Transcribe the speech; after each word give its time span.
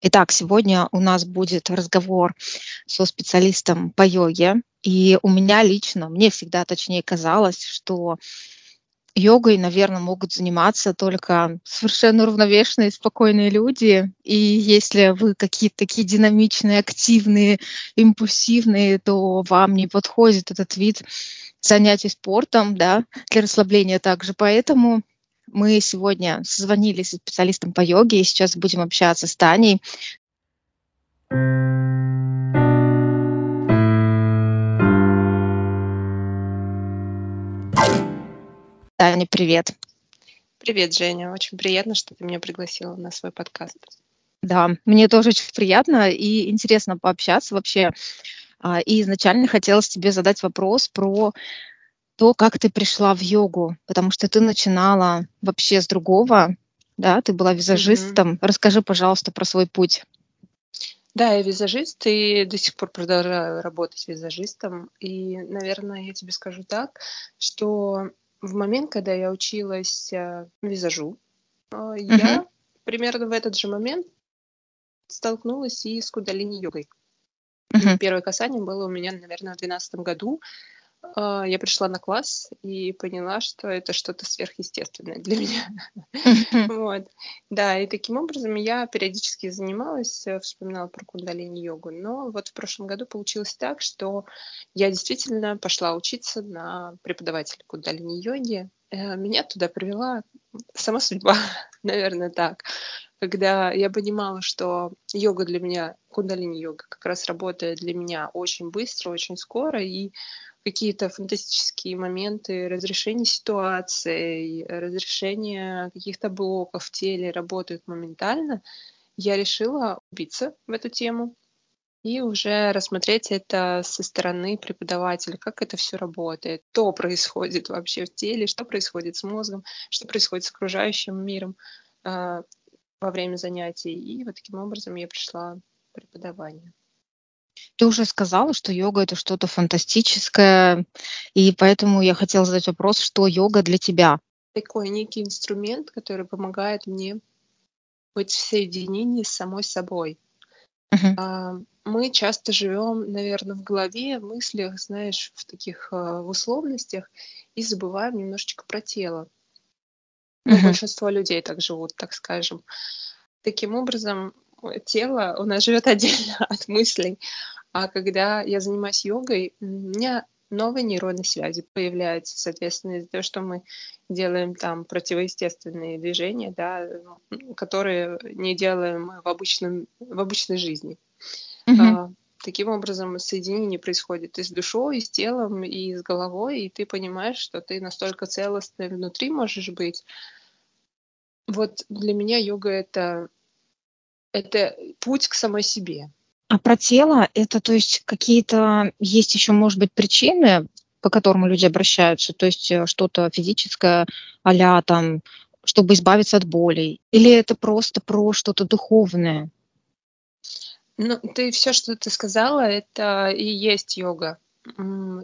Итак, 0.00 0.30
сегодня 0.30 0.88
у 0.92 1.00
нас 1.00 1.24
будет 1.24 1.70
разговор 1.70 2.34
со 2.86 3.04
специалистом 3.04 3.90
по 3.90 4.06
йоге. 4.06 4.62
И 4.82 5.18
у 5.22 5.28
меня 5.28 5.64
лично, 5.64 6.08
мне 6.08 6.30
всегда 6.30 6.64
точнее 6.64 7.02
казалось, 7.02 7.64
что 7.64 8.16
йогой, 9.16 9.58
наверное, 9.58 9.98
могут 9.98 10.32
заниматься 10.32 10.94
только 10.94 11.58
совершенно 11.64 12.22
уравновешенные, 12.22 12.92
спокойные 12.92 13.50
люди. 13.50 14.08
И 14.22 14.36
если 14.36 15.08
вы 15.18 15.34
какие-то 15.34 15.78
такие 15.78 16.06
динамичные, 16.06 16.78
активные, 16.78 17.58
импульсивные, 17.96 19.00
то 19.00 19.42
вам 19.48 19.74
не 19.74 19.88
подходит 19.88 20.52
этот 20.52 20.76
вид 20.76 21.02
занятий 21.60 22.08
спортом, 22.08 22.76
да, 22.76 23.04
для 23.30 23.42
расслабления 23.42 23.98
также. 23.98 24.32
Поэтому 24.32 25.02
мы 25.52 25.80
сегодня 25.80 26.40
созвонились 26.44 27.10
с 27.10 27.16
специалистом 27.16 27.72
по 27.72 27.80
йоге 27.80 28.20
и 28.20 28.24
сейчас 28.24 28.56
будем 28.56 28.80
общаться 28.80 29.26
с 29.26 29.36
Таней. 29.36 29.80
Таня, 38.96 39.26
привет. 39.30 39.70
Привет, 40.58 40.94
Женя. 40.94 41.32
Очень 41.32 41.56
приятно, 41.56 41.94
что 41.94 42.14
ты 42.14 42.24
меня 42.24 42.40
пригласила 42.40 42.96
на 42.96 43.10
свой 43.10 43.30
подкаст. 43.30 43.76
Да, 44.42 44.70
мне 44.84 45.08
тоже 45.08 45.30
очень 45.30 45.52
приятно 45.54 46.10
и 46.10 46.50
интересно 46.50 46.98
пообщаться 46.98 47.54
вообще. 47.54 47.90
А, 48.60 48.80
и 48.80 49.02
изначально 49.02 49.46
хотелось 49.46 49.88
тебе 49.88 50.10
задать 50.10 50.42
вопрос 50.42 50.88
про 50.88 51.32
то, 52.18 52.34
как 52.34 52.58
ты 52.58 52.68
пришла 52.68 53.14
в 53.14 53.20
йогу, 53.20 53.76
потому 53.86 54.10
что 54.10 54.28
ты 54.28 54.40
начинала 54.40 55.26
вообще 55.40 55.80
с 55.80 55.86
другого, 55.86 56.56
да, 56.96 57.22
ты 57.22 57.32
была 57.32 57.54
визажистом. 57.54 58.32
Mm-hmm. 58.32 58.38
Расскажи, 58.40 58.82
пожалуйста, 58.82 59.30
про 59.30 59.44
свой 59.44 59.68
путь. 59.68 60.04
Да, 61.14 61.34
я 61.34 61.42
визажист 61.42 62.04
и 62.06 62.44
до 62.44 62.58
сих 62.58 62.74
пор 62.74 62.90
продолжаю 62.90 63.62
работать 63.62 64.08
визажистом. 64.08 64.90
И, 64.98 65.38
наверное, 65.38 66.02
я 66.02 66.12
тебе 66.12 66.32
скажу 66.32 66.64
так, 66.64 66.98
что 67.38 68.10
в 68.42 68.54
момент, 68.54 68.90
когда 68.90 69.14
я 69.14 69.30
училась 69.30 70.12
э, 70.12 70.48
визажу, 70.60 71.18
mm-hmm. 71.70 72.18
я 72.18 72.46
примерно 72.82 73.28
в 73.28 73.32
этот 73.32 73.56
же 73.56 73.68
момент 73.68 74.08
столкнулась 75.06 75.86
и 75.86 76.00
с 76.00 76.10
кудалини-йогой. 76.10 76.88
Mm-hmm. 77.72 77.98
Первое 77.98 78.22
касание 78.22 78.60
было 78.60 78.86
у 78.86 78.90
меня, 78.90 79.12
наверное, 79.12 79.54
в 79.54 79.58
2012 79.58 79.94
году. 79.96 80.40
А, 81.14 81.46
я 81.46 81.58
пришла 81.58 81.88
на 81.88 81.98
класс 81.98 82.50
и 82.62 82.92
поняла, 82.92 83.40
что 83.40 83.68
это 83.68 83.92
что-то 83.92 84.24
сверхъестественное 84.24 85.18
для 85.18 85.36
меня. 85.36 85.68
вот. 86.68 87.08
Да, 87.50 87.78
и 87.78 87.86
таким 87.86 88.16
образом 88.16 88.54
я 88.54 88.86
периодически 88.86 89.50
занималась, 89.50 90.26
э, 90.26 90.40
вспоминала 90.40 90.88
про 90.88 91.04
кундалини-йогу, 91.04 91.90
но 91.90 92.30
вот 92.30 92.48
в 92.48 92.52
прошлом 92.52 92.86
году 92.86 93.06
получилось 93.06 93.54
так, 93.56 93.80
что 93.80 94.24
я 94.74 94.90
действительно 94.90 95.56
пошла 95.56 95.94
учиться 95.94 96.42
на 96.42 96.94
преподавателя 97.02 97.64
кундалини-йоги. 97.66 98.68
Э, 98.90 99.16
меня 99.16 99.44
туда 99.44 99.68
привела 99.68 100.22
сама 100.74 101.00
судьба, 101.00 101.36
наверное, 101.82 102.30
так. 102.30 102.62
Когда 103.20 103.72
я 103.72 103.90
понимала, 103.90 104.40
что 104.42 104.92
йога 105.12 105.44
для 105.44 105.60
меня, 105.60 105.96
кундалини-йога 106.08 106.84
как 106.88 107.04
раз 107.04 107.26
работает 107.26 107.78
для 107.78 107.94
меня 107.94 108.30
очень 108.32 108.70
быстро, 108.70 109.10
очень 109.10 109.36
скоро, 109.36 109.82
и 109.82 110.12
какие-то 110.64 111.08
фантастические 111.08 111.96
моменты 111.96 112.68
разрешения 112.68 113.24
ситуации, 113.24 114.64
разрешения 114.64 115.90
каких-то 115.94 116.28
блоков 116.28 116.84
в 116.84 116.90
теле 116.90 117.30
работают 117.30 117.82
моментально, 117.86 118.62
я 119.16 119.36
решила 119.36 120.00
убиться 120.12 120.54
в 120.66 120.72
эту 120.72 120.88
тему 120.88 121.34
и 122.04 122.20
уже 122.20 122.72
рассмотреть 122.72 123.32
это 123.32 123.82
со 123.84 124.02
стороны 124.02 124.56
преподавателя, 124.56 125.36
как 125.36 125.62
это 125.62 125.76
все 125.76 125.96
работает, 125.96 126.62
что 126.72 126.92
происходит 126.92 127.68
вообще 127.68 128.04
в 128.04 128.14
теле, 128.14 128.46
что 128.46 128.64
происходит 128.64 129.16
с 129.16 129.24
мозгом, 129.24 129.64
что 129.90 130.06
происходит 130.06 130.44
с 130.44 130.50
окружающим 130.50 131.16
миром. 131.24 131.56
Э, 132.04 132.42
во 133.00 133.10
время 133.10 133.36
занятий. 133.36 133.92
И 133.92 134.24
вот 134.24 134.34
таким 134.34 134.58
образом 134.58 134.94
я 134.96 135.06
пришла 135.06 135.54
в 135.54 135.60
преподавание. 135.92 136.72
Ты 137.76 137.86
уже 137.86 138.04
сказала, 138.04 138.54
что 138.54 138.72
йога 138.72 139.02
это 139.02 139.16
что-то 139.16 139.46
фантастическое, 139.46 140.84
и 141.34 141.52
поэтому 141.52 142.02
я 142.02 142.14
хотела 142.14 142.44
задать 142.44 142.66
вопрос, 142.66 142.98
что 142.98 143.26
йога 143.26 143.62
для 143.62 143.78
тебя? 143.78 144.18
Такой 144.52 144.88
некий 144.88 145.22
инструмент, 145.22 145.90
который 145.90 146.26
помогает 146.26 146.86
мне 146.86 147.18
быть 148.14 148.30
в 148.30 148.38
соединении 148.38 149.22
с 149.22 149.28
самой 149.28 149.62
собой. 149.62 150.18
Uh-huh. 150.92 151.64
Мы 151.84 152.10
часто 152.10 152.52
живем, 152.52 153.12
наверное, 153.12 153.56
в 153.56 153.62
голове, 153.62 154.18
в 154.18 154.24
мыслях, 154.24 154.78
знаешь, 154.80 155.32
в 155.34 155.44
таких 155.44 155.88
в 155.92 156.28
условностях 156.28 157.10
и 157.54 157.62
забываем 157.62 158.16
немножечко 158.16 158.64
про 158.66 158.80
тело. 158.80 159.28
Uh-huh. 160.48 160.62
Большинство 160.62 161.08
людей 161.10 161.42
так 161.42 161.60
живут, 161.60 161.94
так 161.96 162.12
скажем. 162.12 162.62
Таким 163.42 163.74
образом, 163.74 164.32
тело 164.84 165.36
у 165.38 165.44
нас 165.44 165.64
живет 165.64 165.86
отдельно 165.86 166.36
от 166.38 166.68
мыслей. 166.68 167.18
А 167.72 167.88
когда 167.88 168.40
я 168.40 168.60
занимаюсь 168.60 169.04
йогой, 169.04 169.54
у 169.60 169.66
меня 169.66 170.24
новые 170.50 170.84
нейронные 170.84 171.24
связи 171.24 171.66
появляются, 171.72 172.38
соответственно, 172.38 172.96
из-за 172.96 173.08
того, 173.08 173.22
что 173.22 173.40
мы 173.42 173.62
делаем 174.08 174.54
там 174.54 174.84
противоестественные 174.84 175.98
движения, 175.98 176.52
да, 176.56 176.88
которые 177.56 178.18
не 178.22 178.56
делаем 178.56 179.12
в, 179.22 179.28
обычном, 179.28 179.86
в 180.00 180.18
обычной 180.18 180.56
жизни. 180.56 180.96
Mm-hmm. 181.68 181.80
А, 181.80 182.10
таким 182.42 182.68
образом, 182.68 183.18
соединение 183.18 183.78
происходит 183.78 184.38
и 184.38 184.42
с 184.42 184.50
душой, 184.50 184.98
и 184.98 185.00
с 185.02 185.10
телом, 185.10 185.62
и 185.64 185.94
с 185.94 186.02
головой, 186.02 186.60
и 186.60 186.70
ты 186.70 186.86
понимаешь, 186.86 187.36
что 187.36 187.60
ты 187.60 187.80
настолько 187.80 188.24
целостный 188.24 188.88
внутри 188.88 189.30
можешь 189.30 189.68
быть. 189.68 190.04
Вот 191.48 191.84
для 191.88 192.12
меня 192.12 192.36
йога 192.36 192.68
это, 192.68 193.28
это 194.32 194.76
путь 195.00 195.28
к 195.28 195.34
самой 195.34 195.62
себе. 195.62 196.10
А 196.48 196.58
про 196.58 196.76
тело 196.76 197.28
это, 197.34 197.60
то 197.60 197.72
есть, 197.72 198.02
какие-то 198.04 198.92
есть 199.00 199.34
еще, 199.34 199.52
может 199.52 199.78
быть, 199.78 199.92
причины, 199.92 200.66
по 201.00 201.10
которым 201.10 201.46
люди 201.46 201.66
обращаются, 201.66 202.32
то 202.32 202.46
есть 202.46 202.70
э, 202.70 202.86
что-то 202.86 203.30
физическое, 203.32 204.06
а 204.42 204.82
там, 204.82 205.22
чтобы 205.64 205.94
избавиться 205.94 206.36
от 206.36 206.44
болей, 206.44 207.00
или 207.12 207.30
это 207.30 207.54
просто 207.54 208.00
про 208.00 208.32
что-то 208.32 208.64
духовное? 208.64 209.50
Ну, 210.96 211.18
ты 211.34 211.50
все, 211.50 211.72
что 211.72 211.96
ты 211.96 212.10
сказала, 212.10 212.60
это 212.60 213.30
и 213.30 213.44
есть 213.44 213.96
йога 213.96 214.38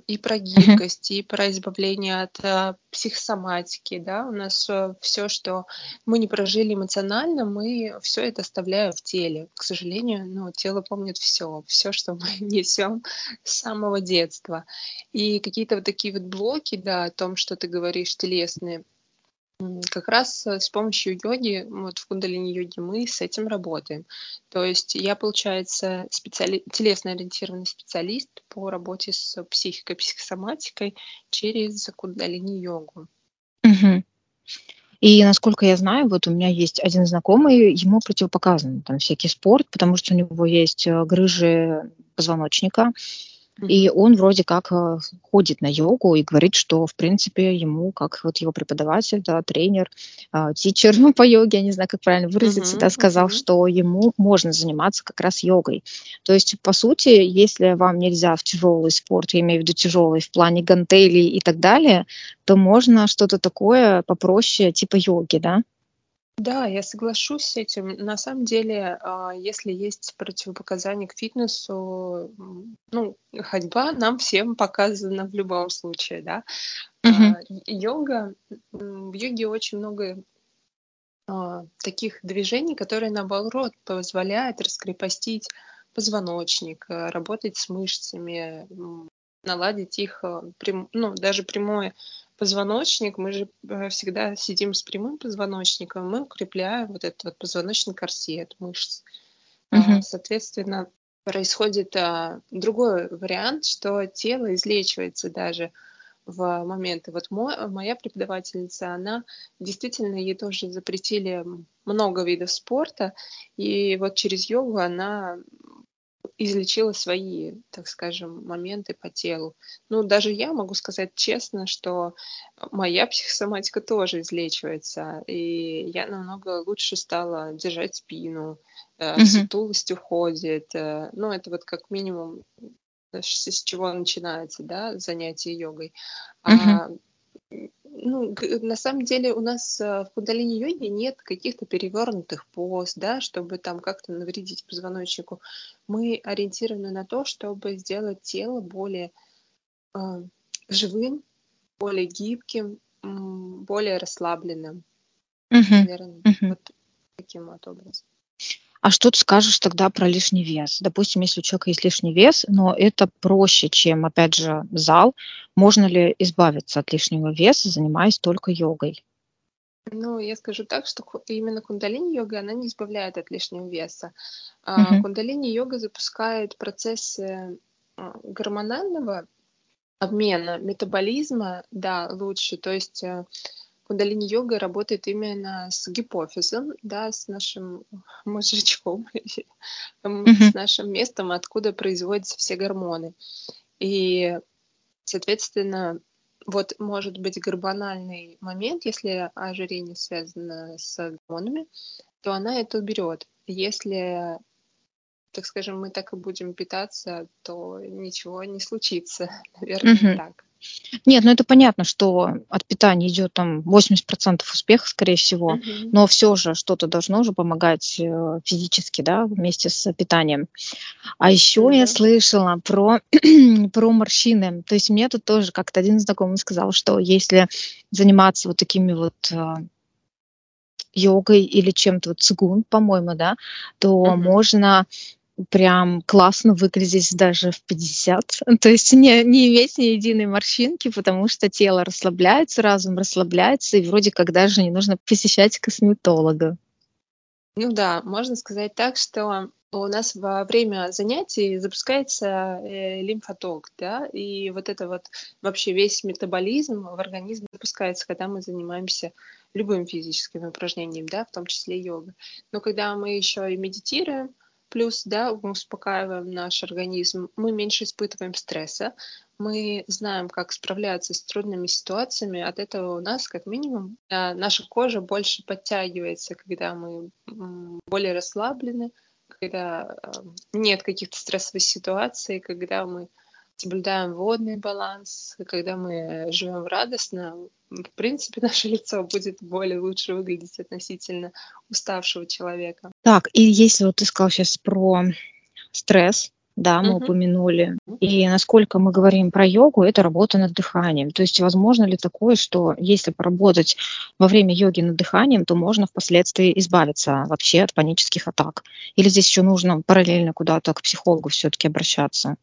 и 0.07 0.19
про 0.19 0.39
гибкость, 0.39 1.11
и 1.11 1.23
про 1.23 1.51
избавление 1.51 2.23
от 2.23 2.39
а, 2.43 2.77
психосоматики, 2.91 3.99
да, 3.99 4.27
у 4.27 4.33
нас 4.33 4.69
а, 4.69 4.95
все, 5.01 5.29
что 5.29 5.67
мы 6.07 6.19
не 6.19 6.29
прожили 6.29 6.75
эмоционально, 6.75 7.45
мы 7.45 7.99
все 8.03 8.23
это 8.23 8.43
оставляем 8.43 8.93
в 8.93 9.03
теле. 9.03 9.49
К 9.55 9.63
сожалению, 9.63 10.27
ну, 10.27 10.51
тело 10.53 10.83
помнит 10.83 11.19
все, 11.19 11.63
все, 11.67 11.93
что 11.93 12.15
мы 12.15 12.27
несем 12.41 13.03
с 13.43 13.61
самого 13.61 14.01
детства. 14.01 14.65
И 15.13 15.41
какие-то 15.41 15.77
вот 15.77 15.85
такие 15.85 16.13
вот 16.13 16.23
блоки, 16.25 16.77
да, 16.77 17.05
о 17.05 17.11
том, 17.11 17.37
что 17.37 17.57
ты 17.57 17.69
говоришь, 17.69 18.17
телесные, 18.17 18.85
как 19.91 20.09
раз 20.09 20.47
э, 20.47 20.59
с 20.59 20.69
помощью 20.69 21.19
йоги, 21.23 21.67
вот 21.69 21.99
в 21.99 22.07
кундалини-йоге 22.09 22.83
мы 22.83 23.07
с 23.07 23.21
этим 23.21 23.47
работаем. 23.47 24.05
То 24.49 24.65
есть 24.65 24.95
я, 24.95 25.15
получается, 25.15 26.07
специали... 26.11 26.65
телесно-ориентированный 26.73 27.67
специалист 27.67 28.29
по 28.49 28.71
работе 28.71 29.13
с 29.13 29.43
психикой, 29.45 29.97
психосоматикой 29.97 30.97
через 31.31 31.89
кундалини-йогу. 31.97 33.07
Угу. 33.65 34.05
И 35.01 35.23
насколько 35.23 35.67
я 35.67 35.77
знаю, 35.77 36.09
вот 36.09 36.27
у 36.27 36.31
меня 36.31 36.49
есть 36.49 36.81
один 36.81 37.07
знакомый, 37.07 37.75
ему 37.75 38.01
противопоказан 38.05 38.83
там 38.83 38.99
всякий 38.99 39.29
спорт, 39.29 39.69
потому 39.71 39.97
что 39.97 40.15
у 40.15 40.17
него 40.17 40.47
есть 40.47 40.87
э, 40.87 41.05
грыжи 41.05 41.91
позвоночника, 42.17 42.91
и 43.63 43.89
он 43.89 44.17
вроде 44.17 44.43
как 44.43 44.73
э, 44.73 44.99
ходит 45.23 45.61
на 45.61 45.69
йогу 45.71 46.17
и 46.17 46.23
говорит, 46.23 46.55
что, 46.55 46.87
в 46.87 46.95
принципе, 46.95 47.55
ему, 47.55 47.93
как 47.93 48.21
вот 48.25 48.39
его 48.39 48.51
преподаватель, 48.51 49.23
да, 49.23 49.43
тренер, 49.43 49.91
а, 50.33 50.53
тичер 50.53 50.95
по 51.15 51.23
йоге, 51.23 51.59
я 51.59 51.65
не 51.65 51.71
знаю, 51.71 51.89
как 51.89 52.01
правильно 52.01 52.29
выразиться, 52.29 52.77
uh-huh, 52.77 52.81
да, 52.81 52.91
сказал, 52.91 53.29
uh-huh. 53.29 53.33
что 53.37 53.67
ему 53.67 54.13
можно 54.17 54.53
заниматься 54.53 55.05
как 55.05 55.21
раз 55.21 55.45
йогой. 55.45 55.85
То 56.25 56.33
есть, 56.33 56.57
по 56.63 56.73
сути, 56.73 57.09
если 57.09 57.75
вам 57.75 57.99
нельзя 57.99 58.35
в 58.35 58.43
тяжелый 58.43 58.91
спорт, 58.91 59.31
я 59.33 59.41
имею 59.41 59.61
в 59.61 59.63
виду 59.63 59.73
тяжелый 59.73 60.21
в 60.21 60.31
плане 60.31 60.63
гантелей 60.63 61.29
и 61.29 61.41
так 61.41 61.61
далее, 61.61 62.07
то 62.45 62.57
можно 62.57 63.07
что-то 63.07 63.39
такое 63.39 64.03
попроще, 64.03 64.73
типа 64.73 64.97
йоги, 64.97 65.39
да? 65.39 65.63
Да, 66.37 66.67
я 66.67 66.83
соглашусь 66.83 67.45
с 67.45 67.57
этим. 67.57 67.89
На 67.89 68.17
самом 68.17 68.45
деле, 68.45 68.99
а, 69.01 69.31
если 69.31 69.73
есть 69.73 70.15
противопоказания 70.17 71.07
к 71.07 71.17
фитнесу, 71.17 72.35
ну, 72.91 73.17
ходьба 73.39 73.93
нам 73.93 74.19
всем 74.19 74.57
показана 74.57 75.27
в 75.27 75.33
любом 75.33 75.71
случае, 75.71 76.23
да. 76.23 76.45
А, 77.05 77.39
Йога, 77.67 78.35
в 78.73 79.13
йоге 79.15 79.47
очень 79.47 79.79
много 79.79 80.23
а, 81.29 81.67
таких 81.79 82.19
движений, 82.25 82.75
которые, 82.75 83.13
наоборот, 83.13 83.73
позволяют 83.85 84.61
раскрепостить 84.61 85.49
позвоночник, 85.95 86.85
работать 86.89 87.57
с 87.57 87.69
мышцами, 87.69 88.67
наладить 89.45 90.01
их, 90.01 90.25
ну, 90.93 91.15
даже 91.15 91.45
прямой 91.45 91.93
позвоночник, 92.37 93.19
мы 93.19 93.33
же 93.33 93.49
э, 93.69 93.89
всегда 93.89 94.37
сидим 94.37 94.75
с 94.75 94.83
прямым 94.83 95.19
позвоночником, 95.19 96.09
мы 96.09 96.23
укрепляем 96.23 96.89
вот 96.89 97.05
этот 97.05 97.25
вот 97.25 97.39
позвоночный 97.39 97.95
корсет 97.95 98.55
мышц. 98.59 99.03
Uh-huh. 99.73 100.03
Соответственно, 100.03 100.89
происходит 101.25 101.97
а, 101.97 102.41
другой 102.51 103.09
вариант, 103.09 103.65
что 103.65 104.07
тело 104.07 104.55
излечивается 104.55 105.31
даже 105.31 105.73
в 106.27 106.65
моменты. 106.65 107.13
Вот 107.13 107.31
мой, 107.31 107.55
моя 107.69 107.97
преподавательница, 107.97 108.95
она 108.95 109.25
действительно, 109.59 110.17
ей 110.17 110.35
тоже 110.35 110.71
запретили 110.71 111.45
много 111.85 112.23
видов 112.23 112.51
спорта, 112.51 113.15
и 113.57 113.97
вот 113.97 114.15
через 114.15 114.49
йогу 114.49 114.79
она 114.79 115.39
излечила 116.37 116.93
свои, 116.93 117.55
так 117.71 117.87
скажем, 117.87 118.45
моменты 118.45 118.95
по 118.95 119.09
телу. 119.09 119.55
Ну, 119.89 120.03
даже 120.03 120.33
я 120.33 120.53
могу 120.53 120.75
сказать 120.75 121.15
честно, 121.15 121.67
что 121.67 122.15
моя 122.73 123.07
психосоматика 123.07 123.81
тоже 123.81 124.21
излечивается, 124.21 125.23
и 125.27 125.85
я 125.91 126.07
намного 126.07 126.63
лучше 126.67 126.97
стала 126.97 127.53
держать 127.53 127.95
спину, 127.97 128.59
mm-hmm. 128.99 129.25
сутулость 129.25 129.91
уходит. 129.93 130.75
Э, 130.75 131.11
ну, 131.13 131.31
это 131.31 131.51
вот 131.51 131.65
как 131.65 131.91
минимум 131.91 132.43
с 133.13 133.63
чего 133.63 133.93
начинается, 133.93 134.65
да, 134.65 134.99
занятие 134.99 135.55
йогой. 135.55 135.93
Mm-hmm. 136.45 136.59
А 136.67 136.91
ну, 137.97 138.35
на 138.63 138.77
самом 138.77 139.05
деле 139.05 139.33
у 139.33 139.41
нас 139.41 139.81
э, 139.81 140.05
в 140.05 140.11
кундалини-йоге 140.15 140.89
нет 140.89 141.23
каких-то 141.23 141.65
перевернутых 141.65 142.47
поз, 142.49 142.95
да, 142.97 143.21
чтобы 143.21 143.59
там 143.59 143.79
как-то 143.81 144.13
навредить 144.13 144.65
позвоночнику. 144.67 145.41
Мы 145.87 146.21
ориентированы 146.25 146.91
на 146.91 147.05
то, 147.05 147.25
чтобы 147.25 147.79
сделать 147.79 148.21
тело 148.23 148.61
более 148.61 149.13
э, 149.95 149.99
живым, 150.69 151.23
более 151.79 152.07
гибким, 152.07 152.79
более 153.03 153.99
расслабленным. 153.99 154.83
Uh-huh. 155.53 155.71
Наверное, 155.71 156.21
uh-huh. 156.23 156.49
вот 156.49 156.71
таким 157.17 157.47
вот 157.47 157.67
образом. 157.69 158.07
А 158.85 158.91
что 158.91 159.11
ты 159.11 159.19
скажешь 159.19 159.61
тогда 159.61 159.89
про 159.89 160.07
лишний 160.07 160.45
вес? 160.45 160.79
Допустим, 160.83 161.23
если 161.23 161.41
у 161.41 161.43
человека 161.43 161.71
есть 161.71 161.85
лишний 161.85 162.13
вес, 162.13 162.45
но 162.49 162.75
это 162.77 163.09
проще, 163.21 163.71
чем, 163.71 164.05
опять 164.05 164.35
же, 164.35 164.65
зал, 164.73 165.15
можно 165.57 165.87
ли 165.87 166.15
избавиться 166.19 166.81
от 166.81 166.93
лишнего 166.93 167.33
веса, 167.33 167.71
занимаясь 167.71 168.19
только 168.19 168.51
йогой? 168.51 169.03
Ну, 169.91 170.19
я 170.19 170.37
скажу 170.37 170.67
так, 170.67 170.85
что 170.87 171.03
именно 171.29 171.63
кундалини-йога, 171.63 172.41
она 172.41 172.53
не 172.53 172.67
избавляет 172.67 173.17
от 173.17 173.31
лишнего 173.31 173.67
веса. 173.67 174.13
Uh-huh. 174.67 175.01
Кундалини-йога 175.01 175.79
запускает 175.79 176.59
процессы 176.59 177.59
а, 177.97 178.13
гормонального 178.23 179.27
обмена, 179.99 180.59
метаболизма, 180.59 181.65
да, 181.71 182.11
лучше. 182.13 182.59
То 182.59 182.75
есть 182.75 183.03
э, 183.03 183.25
Кундалини-йога 183.85 184.59
работает 184.59 185.07
именно 185.07 185.69
с 185.71 185.87
гипофизом, 185.89 186.73
да, 186.83 187.13
с 187.13 187.29
нашим 187.29 187.85
мозжечком, 188.25 189.07
с 190.03 190.55
нашим 190.55 190.91
местом, 190.91 191.33
откуда 191.33 191.73
производятся 191.73 192.39
все 192.39 192.57
гормоны. 192.57 193.15
И, 193.79 194.39
соответственно, 195.05 196.01
вот 196.47 196.75
может 196.79 197.19
быть 197.19 197.41
гормональный 197.41 198.39
момент, 198.41 198.85
если 198.85 199.31
ожирение 199.35 199.97
связано 199.97 200.77
с 200.79 201.19
гормонами, 201.29 201.67
то 202.21 202.33
она 202.33 202.61
это 202.61 202.79
уберет. 202.79 203.27
Если, 203.47 204.39
так 205.31 205.45
скажем, 205.45 205.81
мы 205.81 205.91
так 205.91 206.13
и 206.13 206.17
будем 206.17 206.55
питаться, 206.55 207.29
то 207.43 207.81
ничего 207.81 208.45
не 208.45 208.61
случится, 208.61 209.29
наверное, 209.61 209.95
uh-huh. 209.95 210.17
так. 210.17 210.45
Нет, 211.07 211.25
ну 211.25 211.31
это 211.31 211.45
понятно, 211.45 211.85
что 211.85 212.31
от 212.49 212.65
питания 212.65 213.09
идет 213.09 213.33
там 213.33 213.61
80% 213.61 214.43
успеха, 214.53 214.89
скорее 214.89 215.17
всего, 215.17 215.57
uh-huh. 215.57 215.89
но 215.93 216.07
все 216.07 216.37
же 216.37 216.55
что-то 216.55 216.87
должно 216.87 217.23
же 217.23 217.33
помогать 217.33 217.99
э, 217.99 218.41
физически, 218.45 219.03
да, 219.03 219.27
вместе 219.27 219.71
с 219.71 219.93
питанием. 219.93 220.47
А 221.19 221.31
еще 221.31 221.63
uh-huh. 221.63 221.77
я 221.77 221.87
слышала 221.87 222.61
про, 222.65 223.01
про 223.73 223.91
морщины. 223.91 224.63
То 224.63 224.75
есть 224.75 224.91
мне 224.91 225.09
тут 225.09 225.25
тоже 225.25 225.53
как-то 225.53 225.81
один 225.81 225.99
знакомый 225.99 226.39
сказал, 226.39 226.73
что 226.73 226.99
если 226.99 227.49
заниматься 227.91 228.49
вот 228.49 228.57
такими 228.57 228.93
вот 228.93 229.15
э, 229.33 229.55
йогой 230.93 231.43
или 231.43 231.71
чем-то, 231.71 232.11
вот 232.11 232.21
цигун, 232.21 232.65
по-моему, 232.69 233.15
да, 233.15 233.37
то 233.79 234.05
uh-huh. 234.05 234.17
можно 234.17 234.87
прям 235.51 236.03
классно 236.03 236.55
выглядеть 236.55 237.17
даже 237.17 237.51
в 237.51 237.63
50. 237.63 238.41
То 238.61 238.69
есть 238.69 238.93
не, 238.93 239.23
не 239.25 239.49
иметь 239.49 239.79
ни 239.79 239.85
единой 239.85 240.27
морщинки, 240.27 240.91
потому 240.91 241.29
что 241.29 241.49
тело 241.49 241.85
расслабляется, 241.85 242.63
разум 242.63 242.97
расслабляется, 242.99 243.77
и 243.77 243.87
вроде 243.87 244.11
как 244.11 244.33
даже 244.33 244.63
не 244.63 244.71
нужно 244.71 244.97
посещать 244.97 245.59
косметолога. 245.59 246.57
Ну 247.57 247.73
да, 247.73 248.03
можно 248.03 248.35
сказать 248.35 248.75
так, 248.75 248.97
что 248.97 249.51
у 249.71 249.87
нас 249.87 250.15
во 250.15 250.45
время 250.45 250.91
занятий 250.93 251.59
запускается 251.59 252.61
э, 252.63 253.03
лимфоток, 253.03 253.71
да, 253.79 254.07
и 254.07 254.51
вот 254.51 254.69
это 254.69 254.89
вот 254.89 255.03
вообще 255.43 255.73
весь 255.73 256.05
метаболизм 256.05 256.83
в 256.83 257.01
организме 257.01 257.47
запускается, 257.53 258.07
когда 258.07 258.29
мы 258.29 258.43
занимаемся 258.43 259.13
любым 259.53 259.87
физическим 259.87 260.47
упражнением, 260.47 261.07
да, 261.07 261.25
в 261.25 261.31
том 261.31 261.47
числе 261.47 261.81
йога. 261.81 262.15
Но 262.53 262.61
когда 262.61 262.95
мы 262.97 263.17
еще 263.17 263.53
и 263.53 263.57
медитируем, 263.57 264.35
Плюс, 264.75 265.05
да, 265.05 265.33
мы 265.41 265.53
успокаиваем 265.53 266.33
наш 266.33 266.65
организм, 266.65 267.29
мы 267.37 267.53
меньше 267.53 267.85
испытываем 267.85 268.35
стресса, 268.35 268.93
мы 269.39 269.85
знаем, 269.87 270.29
как 270.29 270.51
справляться 270.51 271.15
с 271.15 271.23
трудными 271.23 271.69
ситуациями. 271.69 272.41
От 272.41 272.59
этого 272.59 272.99
у 272.99 273.01
нас, 273.01 273.29
как 273.29 273.47
минимум, 273.47 273.99
наша 274.11 274.67
кожа 274.69 275.01
больше 275.01 275.45
подтягивается, 275.47 276.35
когда 276.35 276.75
мы 276.75 277.11
более 277.87 278.15
расслаблены, 278.15 278.91
когда 279.29 279.97
э, 280.03 280.11
нет 280.53 280.83
каких-то 280.83 281.17
стрессовых 281.17 281.63
ситуаций, 281.63 282.41
когда 282.41 282.85
мы 282.85 283.07
соблюдаем 283.55 284.15
водный 284.15 284.57
баланс, 284.57 285.37
когда 285.47 285.77
мы 285.77 286.33
живем 286.33 286.67
радостно, 286.67 287.37
в 287.83 287.93
принципе, 287.95 288.41
наше 288.43 288.69
лицо 288.69 289.03
будет 289.03 289.39
более 289.41 289.81
лучше 289.81 290.15
выглядеть 290.15 290.59
относительно 290.59 291.33
уставшего 291.71 292.27
человека. 292.27 292.93
Так, 293.03 293.29
и 293.33 293.43
если 293.43 293.85
вот 293.85 293.97
ты 293.97 294.05
сказал 294.05 294.31
сейчас 294.31 294.57
про 294.59 295.05
стресс, 295.73 296.31
да, 296.57 296.83
мы 296.83 296.91
uh-huh. 296.91 297.05
упомянули. 297.05 297.77
И 297.99 298.29
насколько 298.29 298.79
мы 298.79 298.93
говорим 298.93 299.33
про 299.33 299.45
йогу, 299.45 299.83
это 299.83 300.05
работа 300.05 300.39
над 300.39 300.53
дыханием. 300.53 301.11
То 301.11 301.23
есть 301.23 301.41
возможно 301.41 301.85
ли 301.85 301.97
такое, 301.97 302.37
что 302.37 302.75
если 302.79 303.11
поработать 303.11 303.77
во 304.21 304.29
время 304.29 304.55
йоги 304.55 304.81
над 304.81 304.95
дыханием, 304.95 305.45
то 305.45 305.57
можно 305.57 305.87
впоследствии 305.87 306.57
избавиться 306.61 307.25
вообще 307.29 307.63
от 307.63 307.75
панических 307.75 308.29
атак? 308.29 308.63
Или 308.95 309.09
здесь 309.09 309.27
еще 309.27 309.43
нужно 309.43 309.83
параллельно 309.83 310.33
куда-то 310.33 310.75
к 310.75 310.83
психологу 310.83 311.29
все-таки 311.29 311.67
обращаться? 311.67 312.37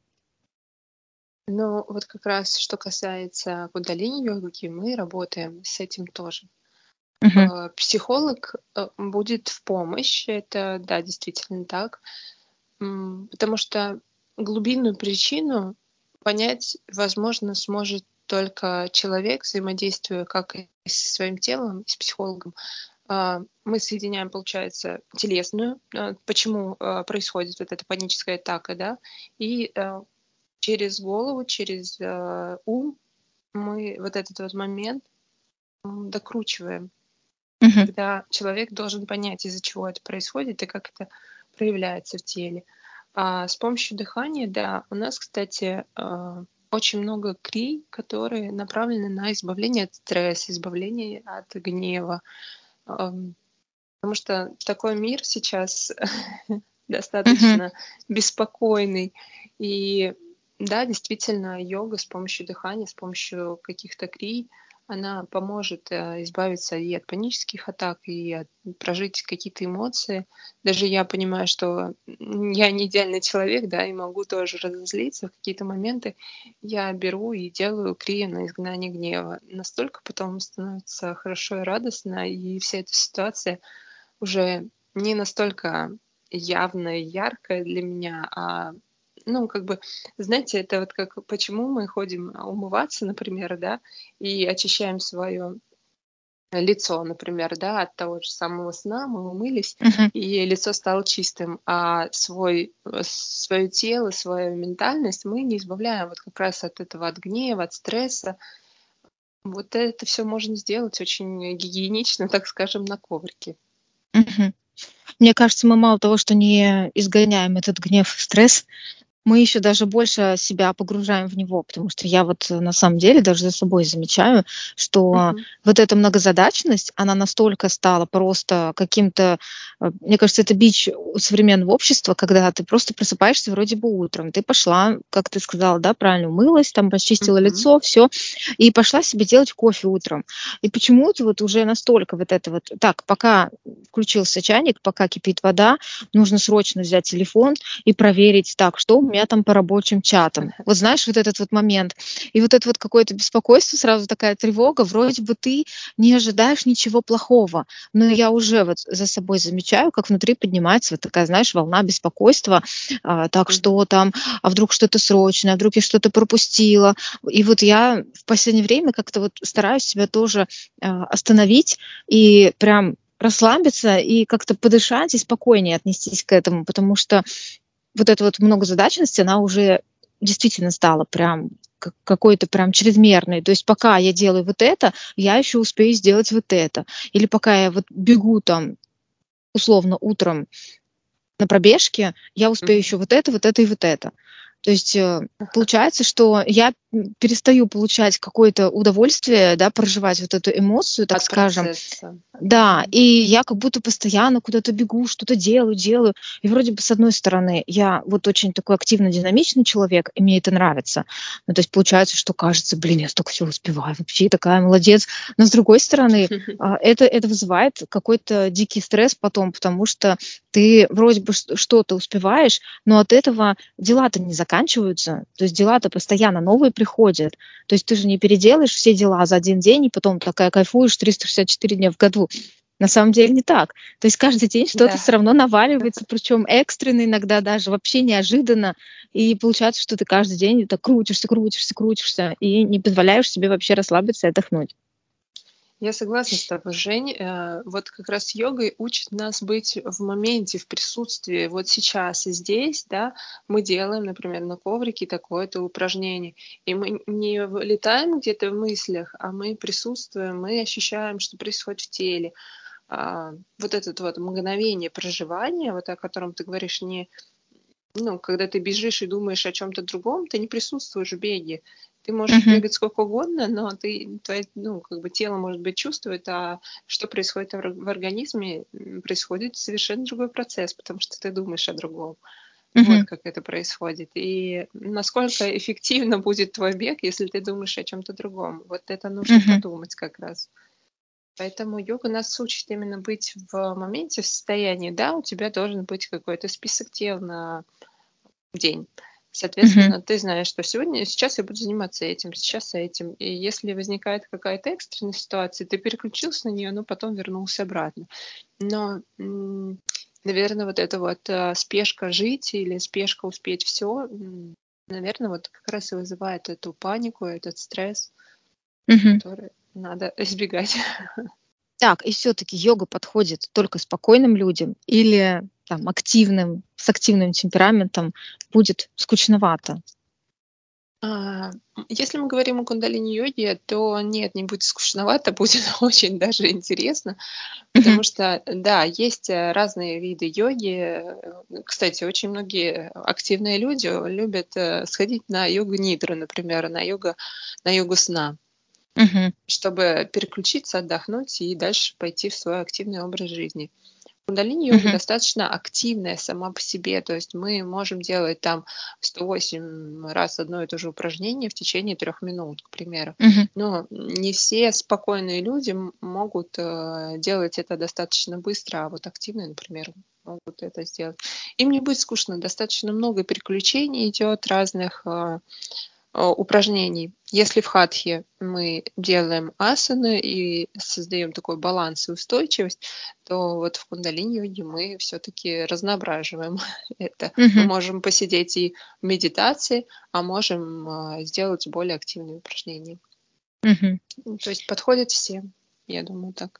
Ну, 1.51 1.83
вот 1.87 2.05
как 2.05 2.25
раз 2.25 2.57
что 2.57 2.77
касается 2.77 3.69
кундалини-йоги, 3.73 4.67
мы 4.67 4.95
работаем 4.95 5.61
с 5.65 5.81
этим 5.81 6.07
тоже. 6.07 6.47
Uh-huh. 7.21 7.69
Психолог 7.75 8.55
э, 8.75 8.87
будет 8.97 9.49
в 9.49 9.61
помощь, 9.63 10.27
это 10.27 10.79
да, 10.81 11.01
действительно 11.01 11.65
так, 11.65 12.01
потому 12.79 13.57
что 13.57 13.99
глубинную 14.37 14.95
причину 14.95 15.75
понять, 16.23 16.77
возможно, 16.91 17.53
сможет 17.53 18.05
только 18.25 18.87
человек, 18.91 19.43
взаимодействуя 19.43 20.25
как 20.25 20.55
и 20.55 20.67
со 20.87 21.13
своим 21.13 21.37
телом, 21.37 21.81
и 21.81 21.89
с 21.89 21.97
психологом. 21.97 22.55
А, 23.07 23.41
мы 23.65 23.79
соединяем, 23.79 24.31
получается, 24.31 25.01
телесную, 25.15 25.79
э, 25.93 26.15
почему 26.25 26.75
происходит 27.05 27.59
вот 27.59 27.71
эта 27.71 27.85
паническая 27.85 28.37
атака, 28.37 28.73
да, 28.73 28.97
и 29.37 29.71
через 30.61 31.01
голову, 31.01 31.43
через 31.43 31.99
э, 31.99 32.57
ум 32.65 32.97
мы 33.53 33.97
вот 33.99 34.15
этот 34.15 34.39
вот 34.39 34.53
момент 34.53 35.03
докручиваем, 35.83 36.91
uh-huh. 37.61 37.85
когда 37.85 38.25
человек 38.29 38.71
должен 38.71 39.05
понять, 39.05 39.45
из-за 39.45 39.61
чего 39.61 39.89
это 39.89 39.99
происходит 40.01 40.61
и 40.63 40.67
как 40.67 40.91
это 40.93 41.09
проявляется 41.57 42.17
в 42.17 42.23
теле. 42.23 42.63
А 43.13 43.47
с 43.47 43.57
помощью 43.57 43.97
дыхания, 43.97 44.47
да, 44.47 44.85
у 44.89 44.95
нас, 44.95 45.19
кстати, 45.19 45.83
э, 45.97 46.43
очень 46.71 47.01
много 47.01 47.35
крий, 47.41 47.83
которые 47.89 48.51
направлены 48.51 49.09
на 49.09 49.33
избавление 49.33 49.85
от 49.85 49.95
стресса, 49.95 50.51
избавление 50.51 51.21
от 51.25 51.53
гнева. 51.55 52.21
Э, 52.85 53.11
потому 53.99 54.13
что 54.13 54.55
такой 54.63 54.95
мир 54.95 55.25
сейчас 55.25 55.91
достаточно 56.87 57.73
беспокойный. 58.07 59.13
И 59.57 60.13
да, 60.65 60.85
действительно, 60.85 61.61
йога 61.61 61.97
с 61.97 62.05
помощью 62.05 62.45
дыхания, 62.45 62.85
с 62.85 62.93
помощью 62.93 63.59
каких-то 63.63 64.07
крий, 64.07 64.49
она 64.87 65.23
поможет 65.31 65.91
э, 65.91 66.21
избавиться 66.23 66.75
и 66.75 66.93
от 66.93 67.05
панических 67.05 67.69
атак, 67.69 67.99
и 68.03 68.33
от, 68.33 68.47
прожить 68.77 69.21
какие-то 69.21 69.63
эмоции. 69.63 70.27
Даже 70.63 70.85
я 70.85 71.05
понимаю, 71.05 71.47
что 71.47 71.93
я 72.07 72.71
не 72.71 72.87
идеальный 72.87 73.21
человек, 73.21 73.69
да, 73.69 73.85
и 73.85 73.93
могу 73.93 74.25
тоже 74.25 74.57
разозлиться 74.57 75.29
в 75.29 75.31
какие-то 75.31 75.63
моменты. 75.63 76.15
Я 76.61 76.91
беру 76.91 77.31
и 77.31 77.49
делаю 77.49 77.95
крия 77.95 78.27
на 78.27 78.45
изгнание 78.45 78.91
гнева. 78.91 79.39
Настолько 79.43 80.01
потом 80.03 80.39
становится 80.41 81.15
хорошо 81.15 81.61
и 81.61 81.63
радостно, 81.63 82.29
и 82.29 82.59
вся 82.59 82.79
эта 82.79 82.93
ситуация 82.93 83.59
уже 84.19 84.67
не 84.93 85.15
настолько 85.15 85.91
явная 86.29 86.97
и 86.97 87.03
яркая 87.03 87.63
для 87.63 87.81
меня, 87.81 88.27
а 88.35 88.73
ну, 89.25 89.47
как 89.47 89.65
бы, 89.65 89.79
знаете, 90.17 90.59
это 90.59 90.79
вот 90.79 90.93
как, 90.93 91.25
почему 91.25 91.67
мы 91.67 91.87
ходим 91.87 92.33
умываться, 92.35 93.05
например, 93.05 93.57
да, 93.57 93.79
и 94.19 94.45
очищаем 94.45 94.99
свое 94.99 95.59
лицо, 96.51 97.03
например, 97.03 97.57
да, 97.57 97.81
от 97.81 97.95
того 97.95 98.19
же 98.21 98.29
самого 98.29 98.71
сна, 98.71 99.07
мы 99.07 99.29
умылись, 99.29 99.77
uh-huh. 99.79 100.09
и 100.11 100.45
лицо 100.45 100.73
стало 100.73 101.05
чистым, 101.05 101.59
а 101.65 102.09
свой, 102.11 102.73
свое 103.01 103.69
тело, 103.69 104.11
свою 104.11 104.55
ментальность 104.55 105.23
мы 105.23 105.43
не 105.43 105.57
избавляем 105.57 106.09
вот 106.09 106.19
как 106.19 106.39
раз 106.39 106.63
от 106.63 106.79
этого, 106.79 107.07
от 107.07 107.17
гнева, 107.17 107.63
от 107.63 107.73
стресса. 107.73 108.37
Вот 109.43 109.75
это 109.75 110.05
все 110.05 110.23
можно 110.23 110.55
сделать 110.55 110.99
очень 110.99 111.55
гигиенично, 111.55 112.27
так 112.27 112.45
скажем, 112.47 112.83
на 112.85 112.97
коврике. 112.97 113.55
Uh-huh. 114.13 114.53
Мне 115.19 115.33
кажется, 115.33 115.67
мы 115.67 115.75
мало 115.75 115.99
того, 115.99 116.17
что 116.17 116.33
не 116.33 116.91
изгоняем 116.95 117.55
этот 117.57 117.79
гнев, 117.79 118.09
стресс, 118.09 118.65
мы 119.23 119.39
еще 119.39 119.59
даже 119.59 119.85
больше 119.85 120.35
себя 120.37 120.73
погружаем 120.73 121.27
в 121.27 121.37
него, 121.37 121.63
потому 121.63 121.89
что 121.89 122.07
я 122.07 122.23
вот 122.23 122.47
э, 122.49 122.59
на 122.59 122.71
самом 122.71 122.97
деле 122.97 123.21
даже 123.21 123.43
за 123.43 123.51
собой 123.51 123.83
замечаю, 123.83 124.45
что 124.75 125.13
uh-huh. 125.13 125.35
вот 125.63 125.79
эта 125.79 125.95
многозадачность, 125.95 126.91
она 126.95 127.13
настолько 127.13 127.69
стала 127.69 128.05
просто 128.05 128.73
каким-то, 128.75 129.37
э, 129.79 129.91
мне 130.01 130.17
кажется, 130.17 130.41
это 130.41 130.53
бич 130.55 130.89
современного 131.17 131.71
общества, 131.71 132.15
когда 132.15 132.51
ты 132.51 132.63
просто 132.63 132.93
просыпаешься 132.93 133.51
вроде 133.51 133.75
бы 133.75 133.89
утром, 133.95 134.31
ты 134.31 134.41
пошла, 134.41 134.97
как 135.09 135.29
ты 135.29 135.39
сказала, 135.39 135.79
да, 135.79 135.93
правильно, 135.93 136.29
умылась, 136.29 136.71
там 136.71 136.89
почистила 136.89 137.37
uh-huh. 137.37 137.41
лицо, 137.41 137.79
все, 137.79 138.09
и 138.57 138.71
пошла 138.71 139.03
себе 139.03 139.25
делать 139.25 139.53
кофе 139.53 139.87
утром. 139.87 140.25
И 140.61 140.69
почему-то 140.69 141.25
вот 141.25 141.41
уже 141.41 141.65
настолько 141.65 142.17
вот 142.17 142.31
это 142.31 142.49
вот, 142.49 142.71
так, 142.79 143.03
пока 143.05 143.51
включился 143.89 144.41
чайник, 144.41 144.81
пока 144.81 145.07
кипит 145.07 145.43
вода, 145.43 145.77
нужно 146.13 146.39
срочно 146.39 146.81
взять 146.81 147.03
телефон 147.03 147.53
и 147.85 147.93
проверить, 147.93 148.55
так, 148.57 148.79
что 148.79 148.97
меня 149.11 149.25
там 149.25 149.43
по 149.43 149.53
рабочим 149.53 150.01
чатам. 150.01 150.51
Вот 150.65 150.77
знаешь, 150.77 151.05
вот 151.07 151.17
этот 151.17 151.39
вот 151.39 151.51
момент. 151.51 151.95
И 152.33 152.41
вот 152.41 152.53
это 152.53 152.69
вот 152.69 152.77
какое-то 152.77 153.13
беспокойство, 153.13 153.77
сразу 153.77 154.07
такая 154.07 154.35
тревога, 154.35 154.83
вроде 154.83 155.21
бы 155.21 155.35
ты 155.39 155.65
не 155.97 156.13
ожидаешь 156.13 156.65
ничего 156.65 157.01
плохого, 157.01 157.65
но 157.93 158.05
я 158.05 158.31
уже 158.31 158.63
вот 158.63 158.79
за 158.79 159.07
собой 159.07 159.39
замечаю, 159.39 159.91
как 159.91 160.09
внутри 160.09 160.33
поднимается 160.35 160.93
вот 160.93 161.01
такая, 161.01 161.25
знаешь, 161.25 161.53
волна 161.53 161.83
беспокойства, 161.83 162.63
а, 163.03 163.27
так 163.29 163.51
что 163.51 163.85
там, 163.85 164.13
а 164.41 164.49
вдруг 164.49 164.71
что-то 164.71 164.99
срочное, 164.99 165.53
а 165.53 165.55
вдруг 165.55 165.75
я 165.75 165.81
что-то 165.81 166.09
пропустила. 166.09 166.95
И 167.29 167.43
вот 167.43 167.61
я 167.61 168.03
в 168.13 168.25
последнее 168.25 168.65
время 168.65 168.91
как-то 168.91 169.19
вот 169.19 169.33
стараюсь 169.43 169.83
себя 169.83 170.07
тоже 170.07 170.47
а, 170.81 171.05
остановить 171.05 171.77
и 172.07 172.53
прям 172.57 172.95
расслабиться 173.21 173.97
и 173.97 174.25
как-то 174.25 174.55
подышать 174.55 175.13
и 175.13 175.19
спокойнее 175.19 175.75
отнестись 175.75 176.23
к 176.23 176.33
этому, 176.33 176.65
потому 176.65 176.95
что 176.95 177.23
вот 177.95 178.09
эта 178.09 178.23
вот 178.23 178.39
многозадачность, 178.39 179.19
она 179.19 179.39
уже 179.39 179.81
действительно 180.19 180.71
стала 180.71 181.03
прям 181.03 181.49
какой-то 182.03 182.47
прям 182.47 182.71
чрезмерной. 182.71 183.41
То 183.41 183.51
есть 183.51 183.65
пока 183.65 183.97
я 183.97 184.13
делаю 184.13 184.43
вот 184.43 184.61
это, 184.61 184.93
я 185.15 185.37
еще 185.37 185.57
успею 185.57 185.93
сделать 185.93 186.31
вот 186.31 186.53
это. 186.53 186.85
Или 187.11 187.25
пока 187.25 187.55
я 187.55 187.71
вот 187.71 187.85
бегу 187.89 188.39
там 188.41 188.75
условно 189.53 189.97
утром 189.99 190.47
на 191.39 191.47
пробежке, 191.47 192.13
я 192.35 192.51
успею 192.51 192.77
еще 192.77 192.97
вот 192.97 193.11
это, 193.11 193.31
вот 193.31 193.45
это 193.45 193.61
и 193.61 193.65
вот 193.65 193.83
это. 193.83 194.11
То 194.61 194.71
есть 194.71 194.95
э, 194.95 195.27
получается, 195.53 196.03
что 196.03 196.43
я 196.45 196.73
перестаю 197.19 197.67
получать 197.67 198.17
какое-то 198.17 198.69
удовольствие, 198.69 199.55
да, 199.55 199.69
проживать 199.69 200.19
вот 200.19 200.33
эту 200.33 200.51
эмоцию, 200.51 201.07
так 201.07 201.19
От 201.19 201.23
скажем. 201.23 201.65
Процесса. 201.65 202.17
Да, 202.39 202.85
и 202.91 203.01
я 203.01 203.43
как 203.43 203.57
будто 203.57 203.81
постоянно 203.81 204.41
куда-то 204.41 204.71
бегу, 204.71 205.07
что-то 205.07 205.35
делаю, 205.35 205.75
делаю. 205.75 206.13
И 206.41 206.47
вроде 206.47 206.71
бы 206.71 206.81
с 206.81 206.91
одной 206.91 207.11
стороны 207.11 207.63
я 207.65 208.03
вот 208.05 208.27
очень 208.27 208.51
такой 208.51 208.75
активно 208.75 209.11
динамичный 209.11 209.63
человек, 209.63 210.09
и 210.15 210.21
мне 210.21 210.39
это 210.39 210.51
нравится. 210.51 211.05
Ну, 211.47 211.53
то 211.53 211.59
есть 211.59 211.71
получается, 211.71 212.17
что 212.17 212.33
кажется, 212.33 212.75
блин, 212.75 212.99
я 212.99 213.09
столько 213.09 213.31
всего 213.31 213.49
успеваю, 213.49 213.95
вообще 213.97 214.27
такая 214.27 214.61
молодец. 214.61 215.07
Но 215.37 215.45
с 215.45 215.51
другой 215.51 215.79
стороны, 215.79 216.27
а, 216.59 216.77
это, 216.81 217.05
это 217.05 217.27
вызывает 217.27 217.81
какой-то 217.89 218.49
дикий 218.49 218.81
стресс 218.81 219.15
потом, 219.15 219.53
потому 219.53 219.85
что 219.85 220.17
ты 220.51 220.87
вроде 220.89 221.21
бы 221.21 221.33
что-то 221.33 221.95
успеваешь, 221.95 222.59
но 222.85 222.99
от 222.99 223.13
этого 223.13 223.55
дела-то 223.77 224.21
не 224.21 224.33
заканчиваются. 224.51 225.23
То 225.37 225.45
есть 225.45 225.55
дела-то 225.55 225.89
постоянно 225.89 226.41
новые 226.41 226.71
приходят. 226.71 227.37
То 227.67 227.75
есть 227.75 227.85
ты 227.85 227.95
же 227.95 228.07
не 228.07 228.17
переделаешь 228.17 228.73
все 228.73 228.93
дела 228.93 229.25
за 229.25 229.37
один 229.37 229.59
день, 229.59 229.85
и 229.85 229.89
потом 229.89 230.19
такая 230.19 230.51
кайфуешь 230.51 230.97
364 230.97 231.77
дня 231.77 231.91
в 231.91 231.97
году. 231.97 232.27
На 232.79 232.87
самом 232.87 233.11
деле 233.11 233.31
не 233.31 233.43
так. 233.43 233.73
То 233.99 234.07
есть 234.07 234.17
каждый 234.17 234.49
день 234.49 234.67
что-то 234.67 234.93
да. 234.93 234.97
все 234.97 235.11
равно 235.13 235.33
наваливается, 235.33 236.03
причем 236.07 236.45
экстренно 236.47 237.05
иногда 237.05 237.39
даже, 237.39 237.69
вообще 237.69 238.01
неожиданно. 238.01 238.75
И 239.13 239.35
получается, 239.35 239.81
что 239.81 239.95
ты 239.95 240.03
каждый 240.03 240.37
день 240.37 240.67
так 240.67 240.81
крутишься, 240.81 241.27
крутишься, 241.27 241.73
крутишься, 241.75 242.35
и 242.39 242.63
не 242.63 242.79
позволяешь 242.79 243.29
себе 243.29 243.49
вообще 243.49 243.75
расслабиться 243.75 244.27
и 244.27 244.29
отдохнуть. 244.31 244.75
Я 245.81 245.93
согласна 245.93 246.37
с 246.37 246.45
тобой, 246.45 246.73
Жень. 246.73 247.11
Э, 247.13 247.63
вот 247.65 247.89
как 247.89 248.07
раз 248.07 248.35
йогой 248.35 248.75
учит 248.77 249.11
нас 249.11 249.41
быть 249.41 249.79
в 249.83 250.03
моменте, 250.03 250.59
в 250.59 250.67
присутствии. 250.67 251.47
Вот 251.47 251.69
сейчас 251.69 252.27
и 252.27 252.31
здесь, 252.33 252.85
да, 252.87 253.15
мы 253.47 253.63
делаем, 253.63 254.03
например, 254.03 254.41
на 254.41 254.57
коврике 254.57 255.07
такое-то 255.07 255.63
упражнение. 255.63 256.35
И 256.65 256.75
мы 256.75 257.01
не 257.07 257.39
летаем 257.63 258.19
где-то 258.19 258.51
в 258.51 258.53
мыслях, 258.53 259.15
а 259.17 259.31
мы 259.31 259.55
присутствуем, 259.55 260.39
мы 260.39 260.61
ощущаем, 260.61 261.17
что 261.17 261.35
происходит 261.35 261.81
в 261.81 261.89
теле. 261.89 262.33
А, 262.87 263.31
вот 263.57 263.73
это 263.73 264.03
вот 264.03 264.17
мгновение 264.19 264.91
проживания, 264.91 265.73
вот 265.73 265.89
о 265.89 265.95
котором 265.95 266.35
ты 266.35 266.43
говоришь, 266.43 266.83
не 266.83 267.09
ну, 267.95 268.19
когда 268.19 268.47
ты 268.47 268.59
бежишь 268.59 269.01
и 269.01 269.07
думаешь 269.07 269.45
о 269.45 269.51
чем-то 269.51 269.81
другом, 269.81 270.27
ты 270.27 270.37
не 270.37 270.47
присутствуешь 270.47 271.11
в 271.11 271.17
беге. 271.19 271.61
Ты 272.03 272.13
можешь 272.13 272.43
uh-huh. 272.43 272.55
бегать 272.55 272.73
сколько 272.73 273.01
угодно, 273.01 273.47
но 273.47 273.69
ты, 273.71 274.19
твое, 274.23 274.43
ну, 274.55 274.81
как 274.81 275.01
бы 275.01 275.09
тело, 275.09 275.37
может 275.37 275.61
быть, 275.61 275.75
чувствует, 275.75 276.27
а 276.27 276.59
что 276.87 277.07
происходит 277.07 277.53
в 277.53 277.89
организме, 277.89 278.63
происходит 279.03 279.55
совершенно 279.55 280.05
другой 280.05 280.29
процесс, 280.29 280.73
потому 280.73 280.99
что 280.99 281.19
ты 281.19 281.31
думаешь 281.31 281.69
о 281.69 281.73
другом. 281.73 282.17
Uh-huh. 282.73 282.83
Вот 282.85 283.05
как 283.05 283.19
это 283.25 283.41
происходит. 283.41 284.11
И 284.15 284.67
насколько 284.73 285.55
эффективно 285.55 286.19
будет 286.19 286.53
твой 286.53 286.73
бег, 286.73 287.03
если 287.03 287.27
ты 287.27 287.41
думаешь 287.41 287.77
о 287.77 287.83
чем-то 287.83 288.13
другом. 288.13 288.63
Вот 288.67 288.83
это 288.87 289.09
нужно 289.09 289.35
uh-huh. 289.35 289.55
подумать 289.55 289.93
как 289.93 290.17
раз. 290.19 290.49
Поэтому 291.37 291.79
йога 291.79 292.09
нас 292.09 292.39
учит 292.39 292.69
именно 292.71 292.97
быть 292.99 293.33
в 293.51 293.75
моменте, 293.75 294.21
в 294.21 294.27
состоянии. 294.27 294.91
Да, 294.91 295.13
у 295.13 295.21
тебя 295.21 295.49
должен 295.49 295.83
быть 295.83 296.07
какой-то 296.07 296.47
список 296.47 296.91
дел 296.91 297.19
на 297.19 297.63
день. 298.53 298.87
Соответственно, 299.31 299.95
mm-hmm. 299.95 300.01
ты 300.01 300.17
знаешь, 300.17 300.47
что 300.47 300.61
сегодня, 300.61 301.05
сейчас 301.05 301.37
я 301.37 301.45
буду 301.45 301.55
заниматься 301.55 302.03
этим, 302.03 302.33
сейчас 302.33 302.73
этим. 302.73 303.13
И 303.13 303.33
если 303.33 303.73
возникает 303.73 304.27
какая-то 304.29 304.69
экстренная 304.71 305.13
ситуация, 305.13 305.65
ты 305.65 305.77
переключился 305.77 306.49
на 306.49 306.53
нее, 306.53 306.71
но 306.71 306.83
потом 306.83 307.15
вернулся 307.15 307.63
обратно. 307.63 308.07
Но, 308.59 309.01
наверное, 309.17 310.65
вот 310.65 310.79
эта 310.79 310.99
вот 310.99 311.29
а, 311.29 311.55
спешка 311.55 312.11
жить 312.11 312.53
или 312.53 312.77
спешка 312.77 313.25
успеть 313.25 313.63
все, 313.63 314.09
наверное, 314.87 315.29
вот 315.29 315.47
как 315.47 315.67
раз 315.69 315.93
и 315.93 315.95
вызывает 315.95 316.49
эту 316.49 316.73
панику, 316.73 317.25
этот 317.25 317.57
стресс, 317.57 318.11
mm-hmm. 318.89 319.13
который 319.13 319.49
надо 319.73 320.13
избегать. 320.17 320.75
Так, 321.77 322.05
и 322.05 322.11
все-таки 322.11 322.57
йога 322.57 322.85
подходит 322.85 323.49
только 323.53 323.79
спокойным 323.79 324.35
людям 324.35 324.75
или 324.85 325.41
там, 325.71 325.87
активным, 325.87 326.63
с 326.75 326.89
активным 326.89 327.31
темпераментом 327.31 328.13
будет 328.51 328.89
скучновато? 328.97 329.81
А, 331.01 331.51
если 331.87 332.17
мы 332.17 332.27
говорим 332.27 332.59
о 332.59 332.65
кундалини-йоге, 332.65 333.57
то 333.65 334.01
нет, 334.01 334.35
не 334.35 334.43
будет 334.43 334.63
скучновато, 334.63 335.31
будет 335.41 335.63
очень 335.79 336.19
даже 336.19 336.49
интересно, 336.51 337.15
потому 337.71 338.03
что, 338.03 338.43
да, 338.45 338.83
есть 338.83 339.29
э, 339.29 339.53
разные 339.53 340.01
виды 340.01 340.29
йоги. 340.35 341.05
Кстати, 341.63 342.03
очень 342.03 342.31
многие 342.31 342.91
активные 342.93 343.57
люди 343.57 343.87
любят 343.87 344.57
э, 344.57 344.85
сходить 344.87 345.23
на 345.29 345.45
йогу-нидру, 345.45 346.15
например, 346.15 346.67
на 346.67 346.81
йогу, 346.81 347.15
на 347.63 347.71
йогу 347.71 347.95
сна, 347.95 348.35
чтобы 349.47 350.09
переключиться, 350.11 350.79
отдохнуть 350.79 351.39
и 351.39 351.55
дальше 351.55 351.95
пойти 351.97 352.27
в 352.27 352.35
свой 352.35 352.59
активный 352.59 353.01
образ 353.01 353.29
жизни. 353.29 353.71
Кундалини-йога 354.27 354.89
uh-huh. 354.89 354.91
достаточно 354.91 355.49
активная 355.49 356.17
сама 356.17 356.51
по 356.51 356.61
себе, 356.61 357.01
то 357.01 357.13
есть 357.13 357.33
мы 357.33 357.63
можем 357.63 358.01
делать 358.01 358.41
там 358.41 358.65
108 359.01 360.07
раз 360.07 360.39
одно 360.39 360.63
и 360.63 360.67
то 360.67 360.77
же 360.77 360.89
упражнение 360.89 361.49
в 361.49 361.53
течение 361.53 361.95
трех 361.95 362.21
минут, 362.21 362.61
к 362.61 362.69
примеру. 362.69 363.15
Uh-huh. 363.19 363.47
Но 363.55 363.87
не 363.89 364.31
все 364.33 364.71
спокойные 364.71 365.41
люди 365.41 365.75
могут 366.01 366.57
э, 366.57 367.15
делать 367.17 367.59
это 367.59 367.77
достаточно 367.77 368.37
быстро, 368.37 368.85
а 368.85 368.89
вот 368.89 369.07
активные, 369.07 369.49
например, 369.49 369.91
могут 370.23 370.61
это 370.61 370.85
сделать. 370.85 371.17
Им 371.57 371.71
не 371.71 371.79
будет 371.79 371.99
скучно, 371.99 372.37
достаточно 372.37 372.91
много 372.91 373.23
переключений 373.23 374.07
идет 374.09 374.47
разных 374.47 375.05
Э, 375.05 375.39
упражнений. 376.13 377.13
Если 377.31 377.61
в 377.61 377.67
хатхе 377.67 378.25
мы 378.39 378.83
делаем 378.97 379.53
асаны 379.57 380.19
и 380.19 380.69
создаем 380.77 381.31
такой 381.31 381.57
баланс 381.57 382.09
и 382.09 382.11
устойчивость, 382.11 382.85
то 383.23 383.55
вот 383.55 383.77
в 383.77 383.87
кундалини-йоге 383.87 384.63
мы 384.63 384.97
все-таки 384.97 385.65
разноображиваем 385.65 386.57
это. 386.97 387.27
Mm-hmm. 387.37 387.49
Мы 387.55 387.63
можем 387.63 388.01
посидеть 388.01 388.57
и 388.57 388.75
в 389.01 389.05
медитации, 389.05 389.87
а 390.11 390.21
можем 390.21 390.89
э, 390.89 391.23
сделать 391.23 391.67
более 391.67 391.95
активные 391.95 392.37
упражнения. 392.37 392.99
Mm-hmm. 393.63 394.37
То 394.43 394.49
есть 394.49 394.67
подходит 394.67 395.11
всем, 395.11 395.53
я 395.87 396.03
думаю, 396.03 396.33
так. 396.33 396.59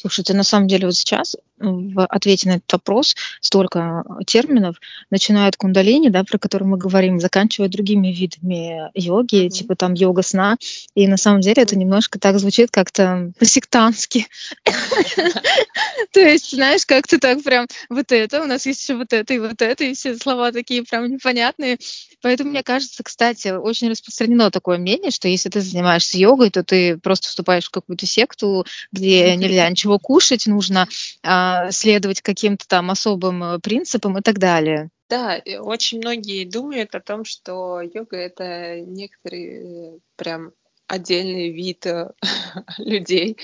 Слушайте, 0.00 0.32
на 0.32 0.44
самом 0.44 0.68
деле 0.68 0.86
вот 0.86 0.94
сейчас 0.94 1.34
в 1.58 2.06
ответе 2.06 2.48
на 2.48 2.52
этот 2.52 2.72
вопрос 2.72 3.16
столько 3.40 4.04
терминов, 4.28 4.76
начиная 5.10 5.48
от 5.48 5.56
кундалини, 5.56 6.08
да, 6.08 6.22
про 6.22 6.38
который 6.38 6.68
мы 6.68 6.78
говорим, 6.78 7.18
заканчивая 7.18 7.68
другими 7.68 8.12
видами 8.12 8.90
йоги, 8.94 9.46
mm-hmm. 9.46 9.50
типа 9.50 9.74
там 9.74 9.94
йога 9.94 10.22
сна. 10.22 10.56
И 10.94 11.08
на 11.08 11.16
самом 11.16 11.40
деле 11.40 11.64
это 11.64 11.76
немножко 11.76 12.20
так 12.20 12.38
звучит 12.38 12.70
как-то 12.70 13.32
по-сектантски. 13.40 14.28
То 16.12 16.20
есть, 16.20 16.52
знаешь, 16.52 16.86
как-то 16.86 17.18
так 17.18 17.42
прям 17.42 17.66
вот 17.88 18.12
это, 18.12 18.42
у 18.42 18.46
нас 18.46 18.66
есть 18.66 18.82
еще 18.82 18.94
вот 18.94 19.12
это 19.12 19.34
и 19.34 19.40
вот 19.40 19.60
это, 19.60 19.82
и 19.82 19.94
все 19.94 20.16
слова 20.16 20.52
такие 20.52 20.84
прям 20.84 21.10
непонятные. 21.10 21.78
Поэтому, 22.22 22.50
мне 22.50 22.62
кажется, 22.62 23.02
кстати, 23.02 23.48
очень 23.48 23.90
распространено 23.90 24.50
такое 24.50 24.78
мнение, 24.78 25.10
что 25.10 25.28
если 25.28 25.48
ты 25.48 25.60
занимаешься 25.60 26.18
йогой, 26.18 26.50
то 26.50 26.62
ты 26.62 26.98
просто 26.98 27.28
вступаешь 27.28 27.66
в 27.66 27.70
какую-то 27.70 28.06
секту, 28.06 28.64
где 28.92 29.34
нельзя 29.36 29.68
ничего 29.68 29.87
кушать, 29.96 30.46
нужно 30.46 30.86
а, 31.22 31.70
следовать 31.70 32.20
каким-то 32.20 32.66
там 32.68 32.90
особым 32.90 33.42
э, 33.42 33.58
принципам 33.60 34.18
и 34.18 34.22
так 34.22 34.38
далее. 34.38 34.90
Да, 35.08 35.40
очень 35.60 35.98
многие 35.98 36.44
думают 36.44 36.94
о 36.94 37.00
том, 37.00 37.24
что 37.24 37.80
йога 37.80 38.16
это 38.16 38.80
некоторые 38.80 39.94
э, 39.94 39.98
прям 40.16 40.52
отдельный 40.86 41.50
вид 41.50 41.86
э, 41.86 42.12
людей, 42.78 43.38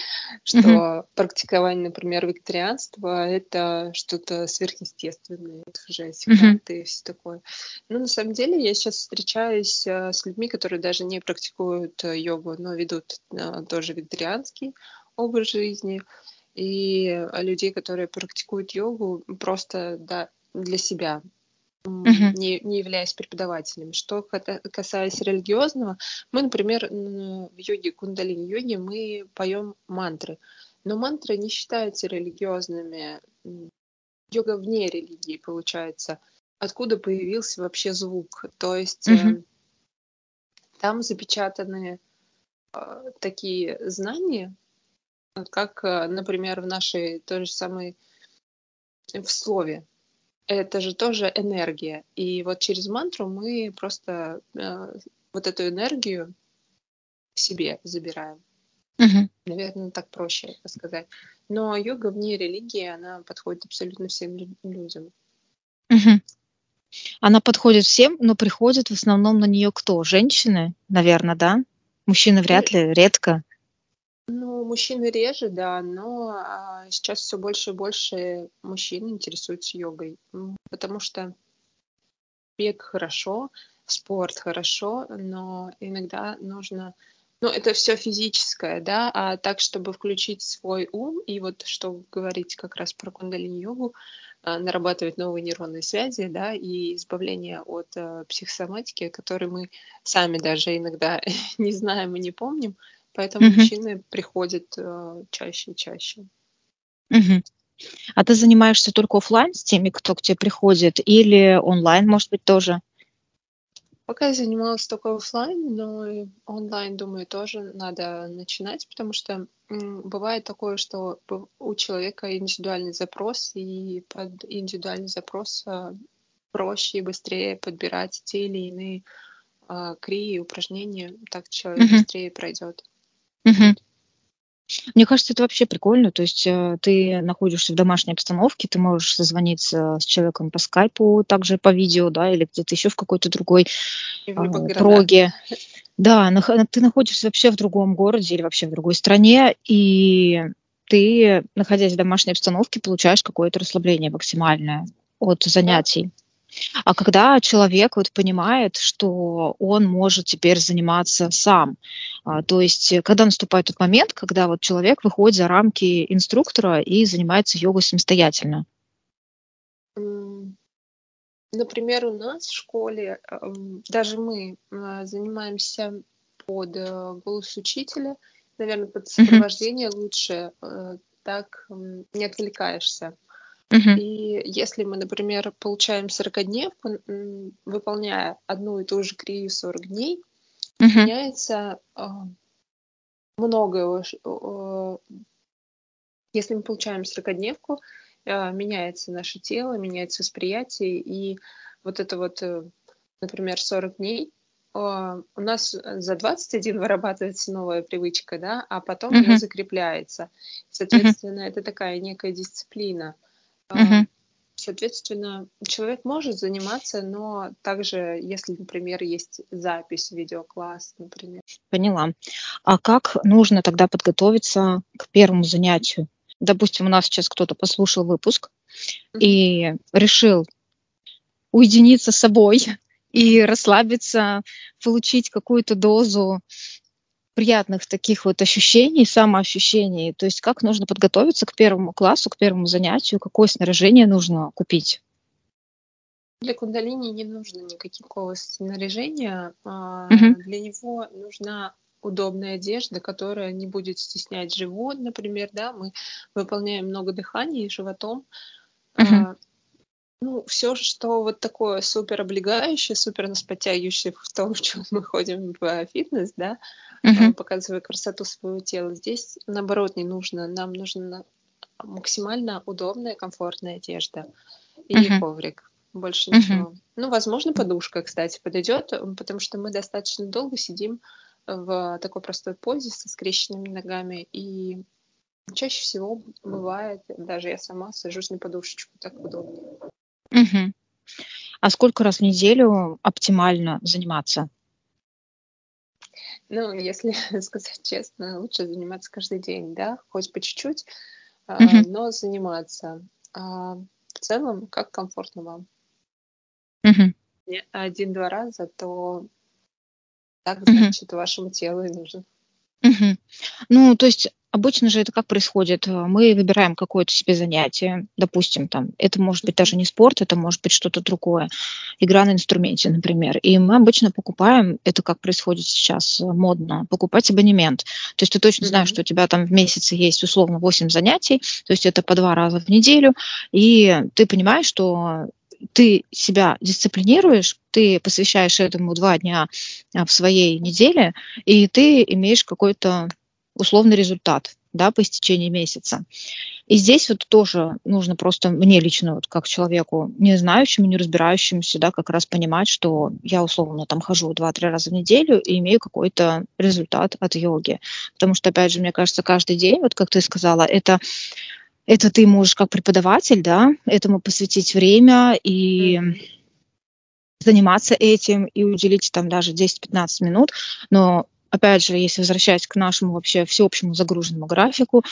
что 0.44 0.58
mm-hmm. 0.58 1.04
практикование, 1.14 1.84
например, 1.84 2.26
вегетарианства 2.26 3.28
это 3.28 3.90
что-то 3.94 4.46
сверхъестественное, 4.46 5.62
это 5.66 5.80
уже 5.88 6.12
сектанты 6.12 6.78
mm-hmm. 6.78 6.82
и 6.82 6.84
все 6.84 7.02
такое. 7.04 7.42
Но 7.88 7.98
на 7.98 8.06
самом 8.06 8.32
деле 8.32 8.62
я 8.62 8.74
сейчас 8.74 8.96
встречаюсь 8.96 9.86
с 9.86 10.26
людьми, 10.26 10.48
которые 10.48 10.80
даже 10.80 11.04
не 11.04 11.20
практикуют 11.20 12.02
йогу, 12.04 12.56
но 12.58 12.74
ведут 12.74 13.20
тоже 13.68 13.92
вегетарианский 13.92 14.74
образ 15.16 15.50
жизни, 15.50 16.02
и 16.54 17.26
людей, 17.32 17.72
которые 17.72 18.06
практикуют 18.06 18.72
йогу 18.72 19.24
просто 19.38 19.96
да, 19.98 20.30
для 20.54 20.78
себя, 20.78 21.22
uh-huh. 21.84 22.32
не, 22.34 22.60
не 22.60 22.78
являясь 22.78 23.14
преподавателем. 23.14 23.92
Что 23.92 24.22
касается 24.22 25.24
религиозного, 25.24 25.98
мы, 26.32 26.42
например, 26.42 26.88
в 26.90 27.58
йоге, 27.58 27.92
кундалини-йоге, 27.92 28.78
мы 28.78 29.26
поем 29.34 29.74
мантры. 29.88 30.38
Но 30.84 30.96
мантры 30.96 31.36
не 31.36 31.48
считаются 31.48 32.06
религиозными. 32.06 33.20
Йога 34.30 34.56
вне 34.56 34.86
религии, 34.86 35.36
получается. 35.36 36.18
Откуда 36.58 36.98
появился 36.98 37.62
вообще 37.62 37.92
звук? 37.92 38.46
То 38.58 38.76
есть 38.76 39.08
uh-huh. 39.08 39.38
э, 39.38 39.42
там 40.78 41.02
запечатаны 41.02 41.98
э, 42.72 43.10
такие 43.20 43.78
знания, 43.90 44.54
как, 45.50 45.84
э, 45.84 46.06
например, 46.06 46.60
в 46.60 46.66
нашей 46.66 47.20
той 47.20 47.46
же 47.46 47.52
самой 47.52 47.96
в 49.12 49.26
слове 49.26 49.86
это 50.46 50.80
же 50.80 50.94
тоже 50.94 51.30
энергия. 51.34 52.04
И 52.16 52.42
вот 52.42 52.58
через 52.58 52.86
мантру 52.86 53.28
мы 53.28 53.72
просто 53.74 54.40
э, 54.54 54.92
вот 55.32 55.46
эту 55.46 55.68
энергию 55.68 56.34
себе 57.34 57.80
забираем. 57.82 58.42
Угу. 58.98 59.28
Наверное, 59.46 59.90
так 59.90 60.08
проще 60.08 60.48
это 60.48 60.68
сказать. 60.68 61.06
Но 61.48 61.76
йога 61.76 62.10
вне 62.10 62.36
религии, 62.36 62.86
она 62.86 63.22
подходит 63.22 63.64
абсолютно 63.64 64.08
всем 64.08 64.36
людям. 64.62 65.10
Угу. 65.90 66.20
Она 67.20 67.40
подходит 67.40 67.84
всем, 67.84 68.16
но 68.20 68.36
приходит 68.36 68.88
в 68.88 68.92
основном 68.92 69.40
на 69.40 69.46
нее 69.46 69.72
кто? 69.72 70.04
Женщины, 70.04 70.74
наверное, 70.88 71.34
да? 71.34 71.58
Мужчины 72.06 72.42
вряд 72.42 72.70
ли, 72.72 72.92
редко. 72.92 73.42
Ну, 74.26 74.64
мужчины 74.64 75.10
реже, 75.10 75.50
да, 75.50 75.82
но 75.82 76.30
а, 76.30 76.86
сейчас 76.90 77.20
все 77.20 77.36
больше 77.36 77.70
и 77.70 77.74
больше 77.74 78.48
мужчин 78.62 79.08
интересуются 79.08 79.76
йогой, 79.76 80.16
потому 80.70 80.98
что 80.98 81.34
бег 82.56 82.82
хорошо, 82.82 83.50
спорт 83.84 84.38
хорошо, 84.38 85.06
но 85.10 85.72
иногда 85.78 86.36
нужно, 86.40 86.94
ну, 87.42 87.48
это 87.48 87.74
все 87.74 87.96
физическое, 87.96 88.80
да, 88.80 89.10
а 89.12 89.36
так, 89.36 89.60
чтобы 89.60 89.92
включить 89.92 90.40
свой 90.40 90.88
ум 90.90 91.20
и 91.26 91.38
вот, 91.40 91.62
что 91.66 92.02
говорить 92.10 92.56
как 92.56 92.76
раз 92.76 92.94
про 92.94 93.10
кундалини-йогу, 93.10 93.94
а, 94.42 94.58
нарабатывать 94.58 95.18
новые 95.18 95.42
нейронные 95.42 95.82
связи, 95.82 96.28
да, 96.28 96.54
и 96.54 96.94
избавление 96.94 97.60
от 97.60 97.94
а, 97.96 98.24
психосоматики, 98.24 99.10
которые 99.10 99.50
мы 99.50 99.70
сами 100.02 100.38
даже 100.38 100.76
иногда 100.76 101.20
не 101.58 101.72
знаем 101.72 102.16
и 102.16 102.20
не 102.20 102.30
помним, 102.30 102.76
Поэтому 103.14 103.48
угу. 103.48 103.56
мужчины 103.56 104.02
приходят 104.10 104.66
э, 104.76 105.22
чаще 105.30 105.70
и 105.70 105.76
чаще. 105.76 106.26
Угу. 107.10 107.42
А 108.14 108.24
ты 108.24 108.34
занимаешься 108.34 108.92
только 108.92 109.18
офлайн 109.18 109.54
с 109.54 109.64
теми, 109.64 109.90
кто 109.90 110.14
к 110.14 110.22
тебе 110.22 110.36
приходит, 110.36 111.00
или 111.04 111.58
онлайн, 111.60 112.06
может 112.06 112.30
быть, 112.30 112.44
тоже? 112.44 112.80
Пока 114.06 114.28
я 114.28 114.34
занималась 114.34 114.86
только 114.86 115.14
офлайн, 115.14 115.74
но 115.74 116.28
онлайн, 116.44 116.96
думаю, 116.96 117.26
тоже 117.26 117.72
надо 117.72 118.28
начинать, 118.28 118.86
потому 118.88 119.12
что 119.14 119.46
бывает 119.68 120.44
такое, 120.44 120.76
что 120.76 121.20
у 121.58 121.74
человека 121.74 122.36
индивидуальный 122.36 122.92
запрос, 122.92 123.52
и 123.54 124.04
под 124.08 124.44
индивидуальный 124.46 125.08
запрос 125.08 125.64
а, 125.66 125.94
проще 126.52 126.98
и 126.98 127.00
быстрее 127.00 127.56
подбирать 127.56 128.20
те 128.24 128.44
или 128.44 128.68
иные 128.68 129.02
а, 129.68 129.94
крии, 129.94 130.38
упражнения, 130.38 131.14
так 131.30 131.48
человек 131.48 131.84
угу. 131.86 131.96
быстрее 131.96 132.30
пройдет. 132.30 132.84
Мгм. 133.44 133.76
Мне 134.94 135.04
кажется, 135.04 135.34
это 135.34 135.42
вообще 135.42 135.66
прикольно. 135.66 136.10
То 136.10 136.22
есть 136.22 136.46
э, 136.46 136.78
ты 136.80 137.20
находишься 137.20 137.72
в 137.72 137.76
домашней 137.76 138.14
обстановке, 138.14 138.66
ты 138.68 138.78
можешь 138.78 139.14
созвониться 139.14 139.98
с 140.00 140.06
человеком 140.06 140.50
по 140.50 140.58
скайпу, 140.58 141.22
также 141.26 141.58
по 141.58 141.72
видео, 141.72 142.08
да, 142.10 142.32
или 142.32 142.48
где-то 142.50 142.74
еще 142.74 142.88
в 142.88 142.96
какой-то 142.96 143.28
другой 143.28 143.66
И 144.26 144.32
в 144.32 144.42
любых 144.42 144.70
э, 144.70 144.74
проге. 144.74 145.32
Да, 145.98 146.30
нах- 146.30 146.66
ты 146.70 146.80
находишься 146.80 147.26
вообще 147.26 147.50
в 147.50 147.56
другом 147.56 147.94
городе 147.94 148.34
или 148.34 148.42
вообще 148.42 148.66
в 148.66 148.70
другой 148.70 148.94
стране, 148.94 149.54
и 149.64 150.42
ты, 150.86 151.44
находясь 151.54 151.92
в 151.92 151.96
домашней 151.96 152.32
обстановке, 152.32 152.80
получаешь 152.80 153.22
какое-то 153.22 153.60
расслабление 153.60 154.10
максимальное 154.10 154.86
от 155.20 155.44
занятий. 155.44 156.10
А 156.84 156.94
когда 156.94 157.40
человек 157.40 157.96
вот 157.96 158.12
понимает, 158.12 158.76
что 158.76 159.56
он 159.58 159.86
может 159.86 160.26
теперь 160.26 160.58
заниматься 160.58 161.30
сам, 161.30 161.70
а, 161.70 162.13
то 162.46 162.60
есть 162.60 162.92
э, 162.92 163.02
когда 163.02 163.26
наступает 163.26 163.66
тот 163.66 163.78
момент, 163.78 164.12
когда 164.14 164.48
вот 164.48 164.60
человек 164.60 165.04
выходит 165.04 165.36
за 165.36 165.48
рамки 165.48 166.10
инструктора 166.10 166.80
и 166.80 167.04
занимается 167.04 167.58
йогой 167.58 167.82
самостоятельно. 167.82 168.64
Например, 171.56 172.06
у 172.06 172.16
нас 172.16 172.46
в 172.46 172.52
школе 172.52 173.20
даже 173.88 174.18
мы 174.18 174.56
а, 174.72 175.04
занимаемся 175.06 176.02
под 176.46 176.76
э, 176.76 177.12
голос 177.24 177.56
учителя, 177.56 178.16
наверное, 178.58 178.88
под 178.88 179.06
сопровождение 179.06 179.88
лучше, 179.88 180.52
э, 180.62 180.96
так 181.22 181.68
не 182.12 182.24
отвлекаешься. 182.24 183.16
Uh-huh. 183.70 183.98
И 183.98 184.42
если 184.44 184.84
мы, 184.84 184.96
например, 184.96 185.52
получаем 185.58 186.06
40-дневку, 186.06 187.52
выполняя 187.64 188.36
одну 188.46 188.80
и 188.80 188.84
ту 188.84 189.02
же 189.02 189.14
крию 189.14 189.48
40 189.48 189.86
дней, 189.86 190.20
uh-huh. 190.80 191.04
меняется 191.04 191.78
э, 191.96 192.02
многое. 193.36 194.04
Э, 194.24 194.96
если 196.32 196.54
мы 196.54 196.62
получаем 196.62 197.02
40-дневку, 197.02 197.80
э, 198.24 198.52
меняется 198.52 199.12
наше 199.12 199.38
тело, 199.38 199.78
меняется 199.78 200.22
восприятие, 200.22 201.00
и 201.00 201.38
вот 201.82 202.00
это 202.00 202.18
вот, 202.18 202.42
э, 202.42 202.64
например, 203.20 203.60
40 203.60 203.96
дней, 203.96 204.32
э, 204.74 204.78
у 204.78 205.40
нас 205.40 205.70
за 205.70 206.16
21 206.16 206.78
вырабатывается 206.78 207.52
новая 207.52 207.82
привычка, 207.82 208.38
да, 208.38 208.66
а 208.68 208.80
потом 208.80 209.14
uh-huh. 209.14 209.24
она 209.24 209.38
закрепляется. 209.38 210.30
Соответственно, 210.70 211.40
uh-huh. 211.40 211.50
это 211.50 211.62
такая 211.62 212.00
некая 212.00 212.32
дисциплина. 212.32 213.14
Угу. 213.70 214.06
Соответственно, 214.56 215.48
человек 215.66 216.00
может 216.04 216.38
заниматься, 216.38 217.02
но 217.02 217.50
также, 217.62 218.18
если, 218.22 218.54
например, 218.56 219.02
есть 219.02 219.40
запись 219.50 220.12
видеокласс, 220.12 220.94
например. 220.98 221.42
Поняла. 221.70 222.12
А 222.62 222.78
как 222.78 223.16
нужно 223.24 223.62
тогда 223.62 223.88
подготовиться 223.88 224.82
к 224.96 225.08
первому 225.08 225.42
занятию? 225.42 226.08
Допустим, 226.40 226.86
у 226.86 226.88
нас 226.88 227.06
сейчас 227.06 227.28
кто-то 227.28 227.54
послушал 227.54 228.04
выпуск 228.04 228.50
mm-hmm. 229.14 229.20
и 229.20 229.74
решил 229.92 230.46
уединиться 231.50 232.12
с 232.12 232.16
собой 232.16 232.64
и 233.12 233.42
расслабиться, 233.42 234.42
получить 234.82 235.30
какую-то 235.30 235.74
дозу 235.74 236.40
приятных 237.34 237.86
таких 237.86 238.24
вот 238.24 238.40
ощущений, 238.40 239.04
самоощущений. 239.04 240.12
То 240.12 240.26
есть 240.26 240.40
как 240.40 240.62
нужно 240.62 240.86
подготовиться 240.86 241.46
к 241.46 241.54
первому 241.54 241.92
классу, 241.92 242.30
к 242.30 242.36
первому 242.36 242.66
занятию, 242.66 243.20
какое 243.20 243.48
снаряжение 243.48 244.06
нужно 244.06 244.50
купить? 244.54 245.02
Для 246.40 246.54
кундалини 246.54 247.10
не 247.10 247.24
нужно 247.24 247.60
никакого 247.60 248.34
снаряжения. 248.34 249.54
Угу. 249.64 250.42
Для 250.44 250.60
него 250.60 251.08
нужна 251.12 251.74
удобная 252.02 252.56
одежда, 252.56 253.00
которая 253.00 253.50
не 253.52 253.66
будет 253.66 253.98
стеснять 253.98 254.54
живот, 254.54 254.98
например, 254.98 255.48
да, 255.52 255.72
мы 255.72 255.92
выполняем 256.34 256.86
много 256.86 257.12
дыханий 257.12 257.70
животом. 257.70 258.26
Uh-huh. 258.96 259.36
Ну, 260.24 260.42
все, 260.46 260.74
что 260.74 261.22
вот 261.22 261.40
такое 261.40 261.82
супер 261.82 262.22
облегающее, 262.22 262.96
супер 262.96 263.28
нас 263.28 263.42
подтягивающее 263.42 264.14
в 264.16 264.32
том, 264.32 264.54
в 264.54 264.60
чем 264.60 264.82
мы 264.90 265.02
ходим 265.02 265.52
в 265.60 265.86
фитнес, 265.86 266.32
да, 266.36 266.58
uh-huh. 267.06 267.34
показывая 267.34 267.80
красоту 267.80 268.24
своего 268.24 268.60
тела. 268.60 268.94
Здесь, 268.94 269.38
наоборот, 269.46 269.96
не 269.96 270.04
нужно. 270.04 270.48
Нам 270.48 270.72
нужна 270.72 271.24
максимально 271.82 272.62
удобная, 272.64 273.14
комфортная 273.14 273.76
одежда 273.76 274.26
и 274.88 274.96
uh-huh. 274.96 275.20
коврик. 275.20 275.70
Больше 275.92 276.30
ничего. 276.30 276.70
Uh-huh. 276.70 276.76
Ну, 276.96 277.10
возможно, 277.10 277.52
подушка, 277.52 278.02
кстати, 278.02 278.40
подойдет, 278.42 278.92
потому 279.16 279.40
что 279.40 279.58
мы 279.58 279.70
достаточно 279.70 280.26
долго 280.26 280.56
сидим 280.56 281.00
в 281.46 281.98
такой 282.00 282.22
простой 282.22 282.54
позе 282.54 282.88
со 282.88 283.08
скрещенными 283.08 283.68
ногами. 283.68 284.26
И 284.32 284.82
чаще 285.52 285.82
всего 285.82 286.22
бывает, 286.42 287.02
даже 287.08 287.50
я 287.50 287.58
сама 287.58 287.92
сажусь 287.92 288.30
на 288.30 288.38
подушечку, 288.38 288.92
так 288.98 289.22
удобнее. 289.22 289.78
Угу. 290.30 290.72
А 291.60 291.70
сколько 291.70 292.04
раз 292.04 292.18
в 292.18 292.22
неделю 292.22 292.98
оптимально 293.02 293.78
заниматься? 293.82 294.48
Ну, 296.48 296.72
если 296.72 297.12
сказать 297.40 297.80
честно, 297.82 298.40
лучше 298.40 298.66
заниматься 298.66 299.10
каждый 299.10 299.38
день, 299.38 299.74
да, 299.74 299.98
хоть 300.08 300.32
по 300.32 300.40
чуть-чуть, 300.40 300.86
uh 301.48 301.82
но 301.86 302.10
заниматься. 302.10 303.02
А 303.32 303.74
в 303.74 304.18
целом, 304.20 304.66
как 304.66 304.90
комфортно 304.90 305.42
вам. 305.42 305.66
uh 306.84 307.14
Один-два 307.72 308.28
раза, 308.28 308.66
то 308.66 309.26
так, 310.42 310.68
значит, 310.68 311.12
uh 311.12 311.16
вашему 311.16 311.50
телу 311.50 311.82
и 311.82 311.88
нужен. 311.88 312.24
Uh 312.84 313.16
Ну, 313.68 313.96
то 313.96 314.06
есть 314.06 314.30
Обычно 314.54 314.88
же 314.88 315.00
это 315.00 315.10
как 315.10 315.26
происходит? 315.26 315.88
Мы 315.88 316.32
выбираем 316.32 316.76
какое-то 316.76 317.12
себе 317.12 317.34
занятие, 317.34 318.06
допустим, 318.16 318.68
там, 318.68 318.90
это 318.98 319.20
может 319.20 319.44
быть 319.44 319.56
даже 319.56 319.74
не 319.74 319.84
спорт, 319.84 320.22
это 320.22 320.36
может 320.36 320.62
быть 320.62 320.70
что-то 320.70 321.00
другое, 321.00 321.48
игра 321.98 322.24
на 322.24 322.34
инструменте, 322.34 322.88
например. 322.88 323.38
И 323.38 323.58
мы 323.58 323.74
обычно 323.74 324.12
покупаем, 324.12 324.78
это 324.84 325.02
как 325.02 325.18
происходит 325.18 325.66
сейчас 325.66 326.20
модно, 326.20 326.86
покупать 326.88 327.28
абонемент. 327.30 327.82
То 328.14 328.22
есть 328.22 328.32
ты 328.32 328.38
точно 328.38 328.68
знаешь, 328.68 328.90
что 328.90 329.00
у 329.00 329.04
тебя 329.04 329.26
там 329.26 329.44
в 329.44 329.50
месяце 329.50 329.96
есть 329.96 330.22
условно 330.22 330.60
8 330.60 330.88
занятий, 330.88 331.42
то 331.66 331.72
есть 331.72 331.84
это 331.84 332.02
по 332.02 332.14
два 332.14 332.36
раза 332.36 332.60
в 332.60 332.68
неделю, 332.68 333.14
и 333.50 334.04
ты 334.14 334.24
понимаешь, 334.24 334.66
что 334.66 335.30
ты 335.72 336.04
себя 336.10 336.56
дисциплинируешь, 336.60 337.56
ты 337.70 338.00
посвящаешь 338.00 338.60
этому 338.60 338.94
два 338.94 339.18
дня 339.18 339.48
а, 339.94 340.04
в 340.04 340.12
своей 340.12 340.58
неделе, 340.58 341.14
и 341.44 341.68
ты 341.68 342.04
имеешь 342.06 342.44
какой-то 342.44 343.08
условный 343.54 343.96
результат 343.96 344.56
да, 344.72 344.90
по 344.90 345.02
истечении 345.02 345.48
месяца. 345.48 346.04
И 346.66 346.76
здесь 346.76 347.08
вот 347.08 347.26
тоже 347.28 347.76
нужно 347.84 348.16
просто 348.16 348.50
мне 348.50 348.80
лично, 348.80 349.14
вот 349.14 349.26
как 349.26 349.46
человеку, 349.46 350.12
не 350.18 350.36
знающему, 350.36 350.86
не 350.86 350.96
разбирающемуся, 350.96 351.78
да, 351.78 351.90
как 351.90 352.10
раз 352.10 352.26
понимать, 352.26 352.68
что 352.68 353.12
я 353.22 353.42
условно 353.42 353.86
там 353.86 354.00
хожу 354.00 354.32
2-3 354.32 354.70
раза 354.70 354.90
в 354.90 354.92
неделю 354.92 355.40
и 355.40 355.58
имею 355.58 355.78
какой-то 355.78 356.44
результат 356.58 357.16
от 357.20 357.34
йоги. 357.36 357.80
Потому 358.14 358.34
что, 358.34 358.48
опять 358.48 358.72
же, 358.72 358.80
мне 358.80 358.92
кажется, 358.92 359.22
каждый 359.22 359.56
день, 359.56 359.80
вот 359.80 359.94
как 359.94 360.10
ты 360.10 360.20
сказала, 360.20 360.62
это 360.62 360.98
это 361.86 362.10
ты 362.10 362.26
можешь 362.26 362.54
как 362.54 362.70
преподаватель, 362.70 363.42
да, 363.42 363.70
этому 363.84 364.20
посвятить 364.20 364.74
время 364.74 365.38
и 365.42 366.00
заниматься 367.40 367.94
этим 367.94 368.46
и 368.46 368.64
уделить 368.64 369.10
там 369.12 369.28
даже 369.28 369.52
10-15 369.52 370.06
минут, 370.20 370.52
но 370.90 371.26
опять 371.50 371.84
же, 371.84 371.96
если 371.96 372.22
возвращаясь 372.22 372.66
к 372.66 372.76
нашему 372.76 373.12
вообще 373.12 373.44
всеобщему 373.44 373.94
загруженному 373.94 374.46
графику, 374.46 375.04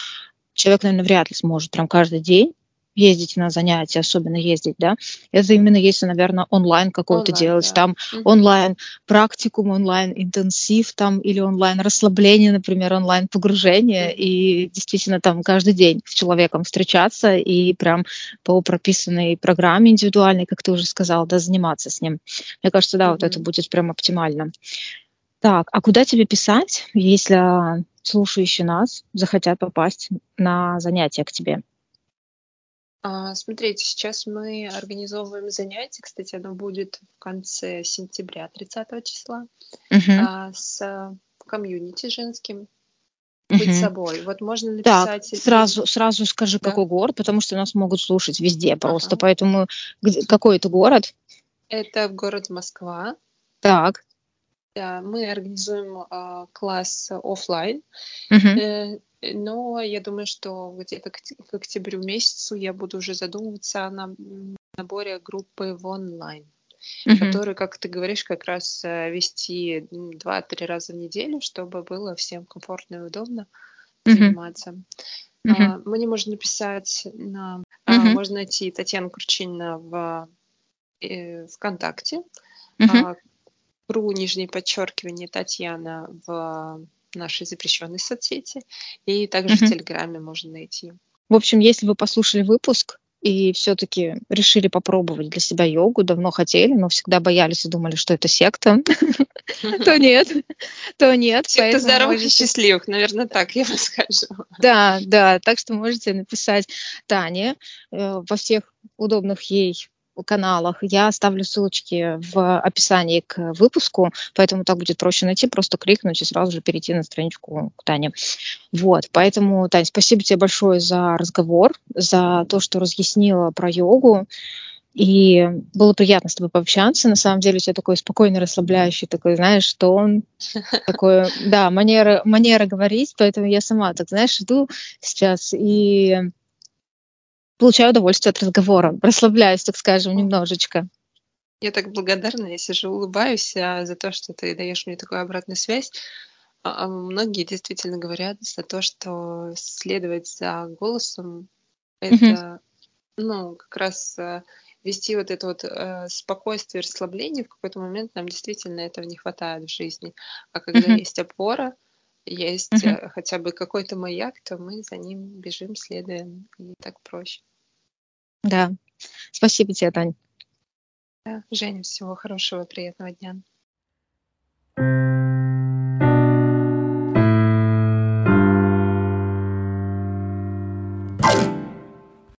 человек, 0.54 0.82
наверное, 0.82 1.04
вряд 1.04 1.30
ли 1.30 1.36
сможет 1.36 1.70
прям 1.70 1.88
каждый 1.88 2.20
день 2.20 2.54
ездить 2.94 3.36
на 3.36 3.50
занятия, 3.50 4.00
особенно 4.00 4.36
ездить, 4.36 4.74
да, 4.78 4.96
это 5.30 5.54
именно 5.54 5.76
если, 5.76 6.06
наверное, 6.06 6.46
онлайн 6.50 6.90
какой-то 6.90 7.32
делать, 7.32 7.68
да. 7.68 7.74
там 7.74 7.96
угу. 8.12 8.22
онлайн 8.24 8.76
практикум, 9.06 9.70
онлайн 9.70 10.12
интенсив 10.14 10.92
там 10.94 11.20
или 11.20 11.40
онлайн 11.40 11.80
расслабление, 11.80 12.52
например, 12.52 12.92
онлайн 12.92 13.28
погружение, 13.28 14.08
угу. 14.08 14.16
и 14.18 14.70
действительно 14.72 15.20
там 15.20 15.42
каждый 15.42 15.72
день 15.72 16.02
с 16.04 16.14
человеком 16.14 16.64
встречаться 16.64 17.36
и 17.36 17.72
прям 17.74 18.04
по 18.42 18.60
прописанной 18.60 19.36
программе 19.36 19.90
индивидуальной, 19.90 20.46
как 20.46 20.62
ты 20.62 20.72
уже 20.72 20.84
сказал, 20.84 21.26
да, 21.26 21.38
заниматься 21.38 21.90
с 21.90 22.00
ним. 22.00 22.18
Мне 22.62 22.70
кажется, 22.70 22.98
да, 22.98 23.06
угу. 23.06 23.12
вот 23.12 23.22
это 23.22 23.40
будет 23.40 23.68
прям 23.70 23.90
оптимально. 23.90 24.52
Так, 25.40 25.68
а 25.72 25.80
куда 25.80 26.04
тебе 26.04 26.24
писать, 26.24 26.86
если 26.94 27.84
слушающие 28.02 28.64
нас 28.64 29.04
захотят 29.12 29.58
попасть 29.58 30.10
на 30.36 30.78
занятия 30.78 31.24
к 31.24 31.32
тебе? 31.32 31.62
А, 33.02 33.34
смотрите, 33.34 33.84
сейчас 33.84 34.26
мы 34.26 34.68
организовываем 34.68 35.50
занятие, 35.50 36.02
кстати, 36.02 36.36
оно 36.36 36.54
будет 36.54 37.00
в 37.16 37.18
конце 37.18 37.82
сентября, 37.82 38.48
30 38.54 39.04
числа, 39.04 39.46
а, 39.90 40.52
с 40.52 41.16
комьюнити 41.46 42.08
женским. 42.08 42.68
Быть 43.48 43.78
собой. 43.78 44.22
Вот 44.22 44.40
можно 44.40 44.72
написать. 44.72 45.30
Так, 45.30 45.40
сразу, 45.40 45.84
сразу 45.84 46.24
скажи, 46.24 46.58
да? 46.58 46.70
какой 46.70 46.86
город, 46.86 47.16
потому 47.16 47.42
что 47.42 47.54
нас 47.54 47.74
могут 47.74 48.00
слушать 48.00 48.40
везде 48.40 48.76
просто. 48.76 49.10
Ага. 49.10 49.18
Поэтому 49.20 49.66
где, 50.00 50.24
какой 50.24 50.56
это 50.56 50.70
город? 50.70 51.14
Это 51.68 52.08
город 52.08 52.48
Москва. 52.48 53.16
Так. 53.60 54.04
Да, 54.74 55.02
мы 55.02 55.30
организуем 55.30 55.98
э, 55.98 56.46
класс 56.52 57.10
офлайн, 57.10 57.82
uh-huh. 58.30 58.58
э, 58.58 58.98
но 59.22 59.80
я 59.80 60.00
думаю, 60.00 60.26
что 60.26 60.74
где-то 60.78 61.10
к, 61.10 61.20
октябрю 61.52 62.02
месяцу 62.02 62.54
я 62.54 62.72
буду 62.72 62.98
уже 62.98 63.14
задумываться 63.14 63.88
на 63.90 64.14
наборе 64.76 65.18
группы 65.18 65.74
в 65.74 65.86
онлайн, 65.86 66.50
uh-huh. 67.06 67.18
которую, 67.18 67.54
как 67.54 67.78
ты 67.78 67.88
говоришь, 67.88 68.24
как 68.24 68.44
раз 68.44 68.84
э, 68.84 69.10
вести 69.10 69.86
два-три 69.90 70.66
раза 70.66 70.92
в 70.92 70.96
неделю, 70.96 71.40
чтобы 71.40 71.82
было 71.82 72.14
всем 72.16 72.46
комфортно 72.46 72.96
и 72.96 73.00
удобно 73.00 73.46
заниматься. 74.04 74.74
А, 75.48 75.78
мне 75.84 76.06
можно 76.06 76.32
написать 76.32 77.06
на, 77.12 77.62
а, 77.84 77.92
можно 77.92 78.36
найти 78.36 78.70
Татьяну 78.70 79.10
Курчинина 79.10 79.78
в 79.78 80.28
э, 81.00 81.46
ВКонтакте. 81.46 82.22
Uh-huh 82.78 83.16
ру, 83.92 84.10
нижнее 84.12 84.48
подчеркивание, 84.48 85.28
Татьяна 85.28 86.08
в 86.26 86.80
нашей 87.14 87.46
запрещенной 87.46 87.98
соцсети. 87.98 88.60
И 89.06 89.26
также 89.26 89.54
mm-hmm. 89.54 89.66
в 89.66 89.70
Телеграме 89.70 90.20
можно 90.20 90.52
найти. 90.52 90.92
В 91.28 91.34
общем, 91.34 91.60
если 91.60 91.86
вы 91.86 91.94
послушали 91.94 92.42
выпуск 92.42 92.98
и 93.22 93.52
все-таки 93.52 94.16
решили 94.28 94.66
попробовать 94.66 95.28
для 95.28 95.40
себя 95.40 95.64
йогу, 95.64 96.02
давно 96.02 96.30
хотели, 96.32 96.74
но 96.74 96.88
всегда 96.88 97.20
боялись 97.20 97.64
и 97.64 97.68
думали, 97.68 97.94
что 97.94 98.14
это 98.14 98.26
секта, 98.26 98.82
то 99.84 99.98
нет, 99.98 100.28
то 100.96 101.16
нет. 101.16 101.48
Секта 101.48 101.78
здоровых 101.78 102.20
и 102.20 102.28
счастливых, 102.28 102.88
наверное, 102.88 103.26
так 103.26 103.54
я 103.54 103.64
бы 103.64 103.76
скажу. 103.78 104.26
Да, 104.58 104.98
да, 105.02 105.38
так 105.38 105.58
что 105.58 105.74
можете 105.74 106.12
написать 106.12 106.68
Тане 107.06 107.56
э, 107.92 108.20
во 108.28 108.36
всех 108.36 108.74
удобных 108.96 109.42
ей 109.42 109.88
каналах. 110.22 110.78
Я 110.82 111.08
оставлю 111.08 111.44
ссылочки 111.44 112.18
в 112.32 112.58
описании 112.58 113.24
к 113.26 113.54
выпуску, 113.54 114.10
поэтому 114.34 114.64
так 114.64 114.76
будет 114.76 114.98
проще 114.98 115.24
найти, 115.24 115.46
просто 115.46 115.78
кликнуть 115.78 116.20
и 116.20 116.26
сразу 116.26 116.52
же 116.52 116.60
перейти 116.60 116.92
на 116.92 117.02
страничку 117.02 117.72
к 117.76 117.84
Тане. 117.84 118.12
Вот, 118.72 119.08
поэтому, 119.12 119.68
Тань, 119.70 119.86
спасибо 119.86 120.22
тебе 120.22 120.36
большое 120.38 120.80
за 120.80 121.16
разговор, 121.16 121.72
за 121.94 122.44
то, 122.48 122.60
что 122.60 122.78
разъяснила 122.78 123.50
про 123.50 123.70
йогу. 123.70 124.26
И 124.94 125.48
было 125.72 125.94
приятно 125.94 126.28
с 126.28 126.34
тобой 126.34 126.50
пообщаться. 126.50 127.08
На 127.08 127.16
самом 127.16 127.40
деле 127.40 127.56
у 127.56 127.60
тебя 127.60 127.72
такой 127.72 127.96
спокойный, 127.96 128.40
расслабляющий, 128.40 129.06
такой, 129.06 129.36
знаешь, 129.36 129.64
что 129.64 129.94
он 129.94 130.24
такой, 130.86 131.28
да, 131.46 131.70
манера, 131.70 132.20
манера 132.24 132.66
говорить, 132.66 133.14
поэтому 133.16 133.46
я 133.46 133.60
сама 133.60 133.94
так, 133.94 134.08
знаешь, 134.10 134.38
иду 134.40 134.68
сейчас 135.00 135.54
и 135.54 136.30
получаю 137.62 137.90
удовольствие 137.90 138.30
от 138.30 138.42
разговора, 138.42 138.98
расслабляюсь, 139.02 139.62
так 139.62 139.76
скажем, 139.76 140.16
немножечко. 140.16 140.88
Я 141.60 141.70
так 141.70 141.92
благодарна, 141.92 142.46
я 142.48 142.58
сижу, 142.58 142.90
улыбаюсь 142.90 143.56
а, 143.56 143.86
за 143.86 143.94
то, 143.94 144.10
что 144.10 144.32
ты 144.32 144.56
даешь 144.56 144.84
мне 144.84 144.96
такую 144.96 145.20
обратную 145.20 145.56
связь. 145.56 145.92
А, 146.64 146.84
а 146.84 146.88
многие 146.88 147.44
действительно 147.44 147.98
говорят 147.98 148.38
за 148.40 148.64
то, 148.64 148.82
что 148.82 149.52
следовать 149.54 150.26
за 150.26 150.66
голосом 150.80 151.46
это, 152.00 152.16
mm-hmm. 152.16 152.58
ну, 153.18 153.54
как 153.54 153.76
раз 153.76 154.18
вести 154.82 155.14
вот 155.14 155.30
это 155.30 155.46
вот 155.46 155.62
э, 155.62 156.08
спокойствие, 156.08 156.80
расслабление, 156.80 157.44
в 157.44 157.48
какой-то 157.48 157.78
момент 157.78 158.12
нам 158.16 158.28
действительно 158.28 158.80
этого 158.80 159.04
не 159.04 159.16
хватает 159.16 159.62
в 159.62 159.72
жизни. 159.72 160.14
А 160.50 160.58
когда 160.58 160.80
mm-hmm. 160.80 160.98
есть 160.98 161.18
опора, 161.20 161.76
есть 162.26 162.72
mm-hmm. 162.72 163.10
хотя 163.10 163.38
бы 163.38 163.52
какой-то 163.52 163.94
маяк, 163.94 164.34
то 164.42 164.58
мы 164.58 164.82
за 164.82 164.96
ним 164.96 165.28
бежим, 165.40 165.76
следуем, 165.76 166.48
и 166.58 166.74
так 166.82 167.00
проще. 167.02 167.42
Да. 168.42 168.72
Спасибо 169.30 169.72
тебе, 169.72 169.90
Тань. 169.90 170.14
Да. 171.24 171.44
Женя, 171.50 171.82
всего 171.82 172.14
хорошего, 172.14 172.64
приятного 172.64 173.12
дня. 173.12 173.36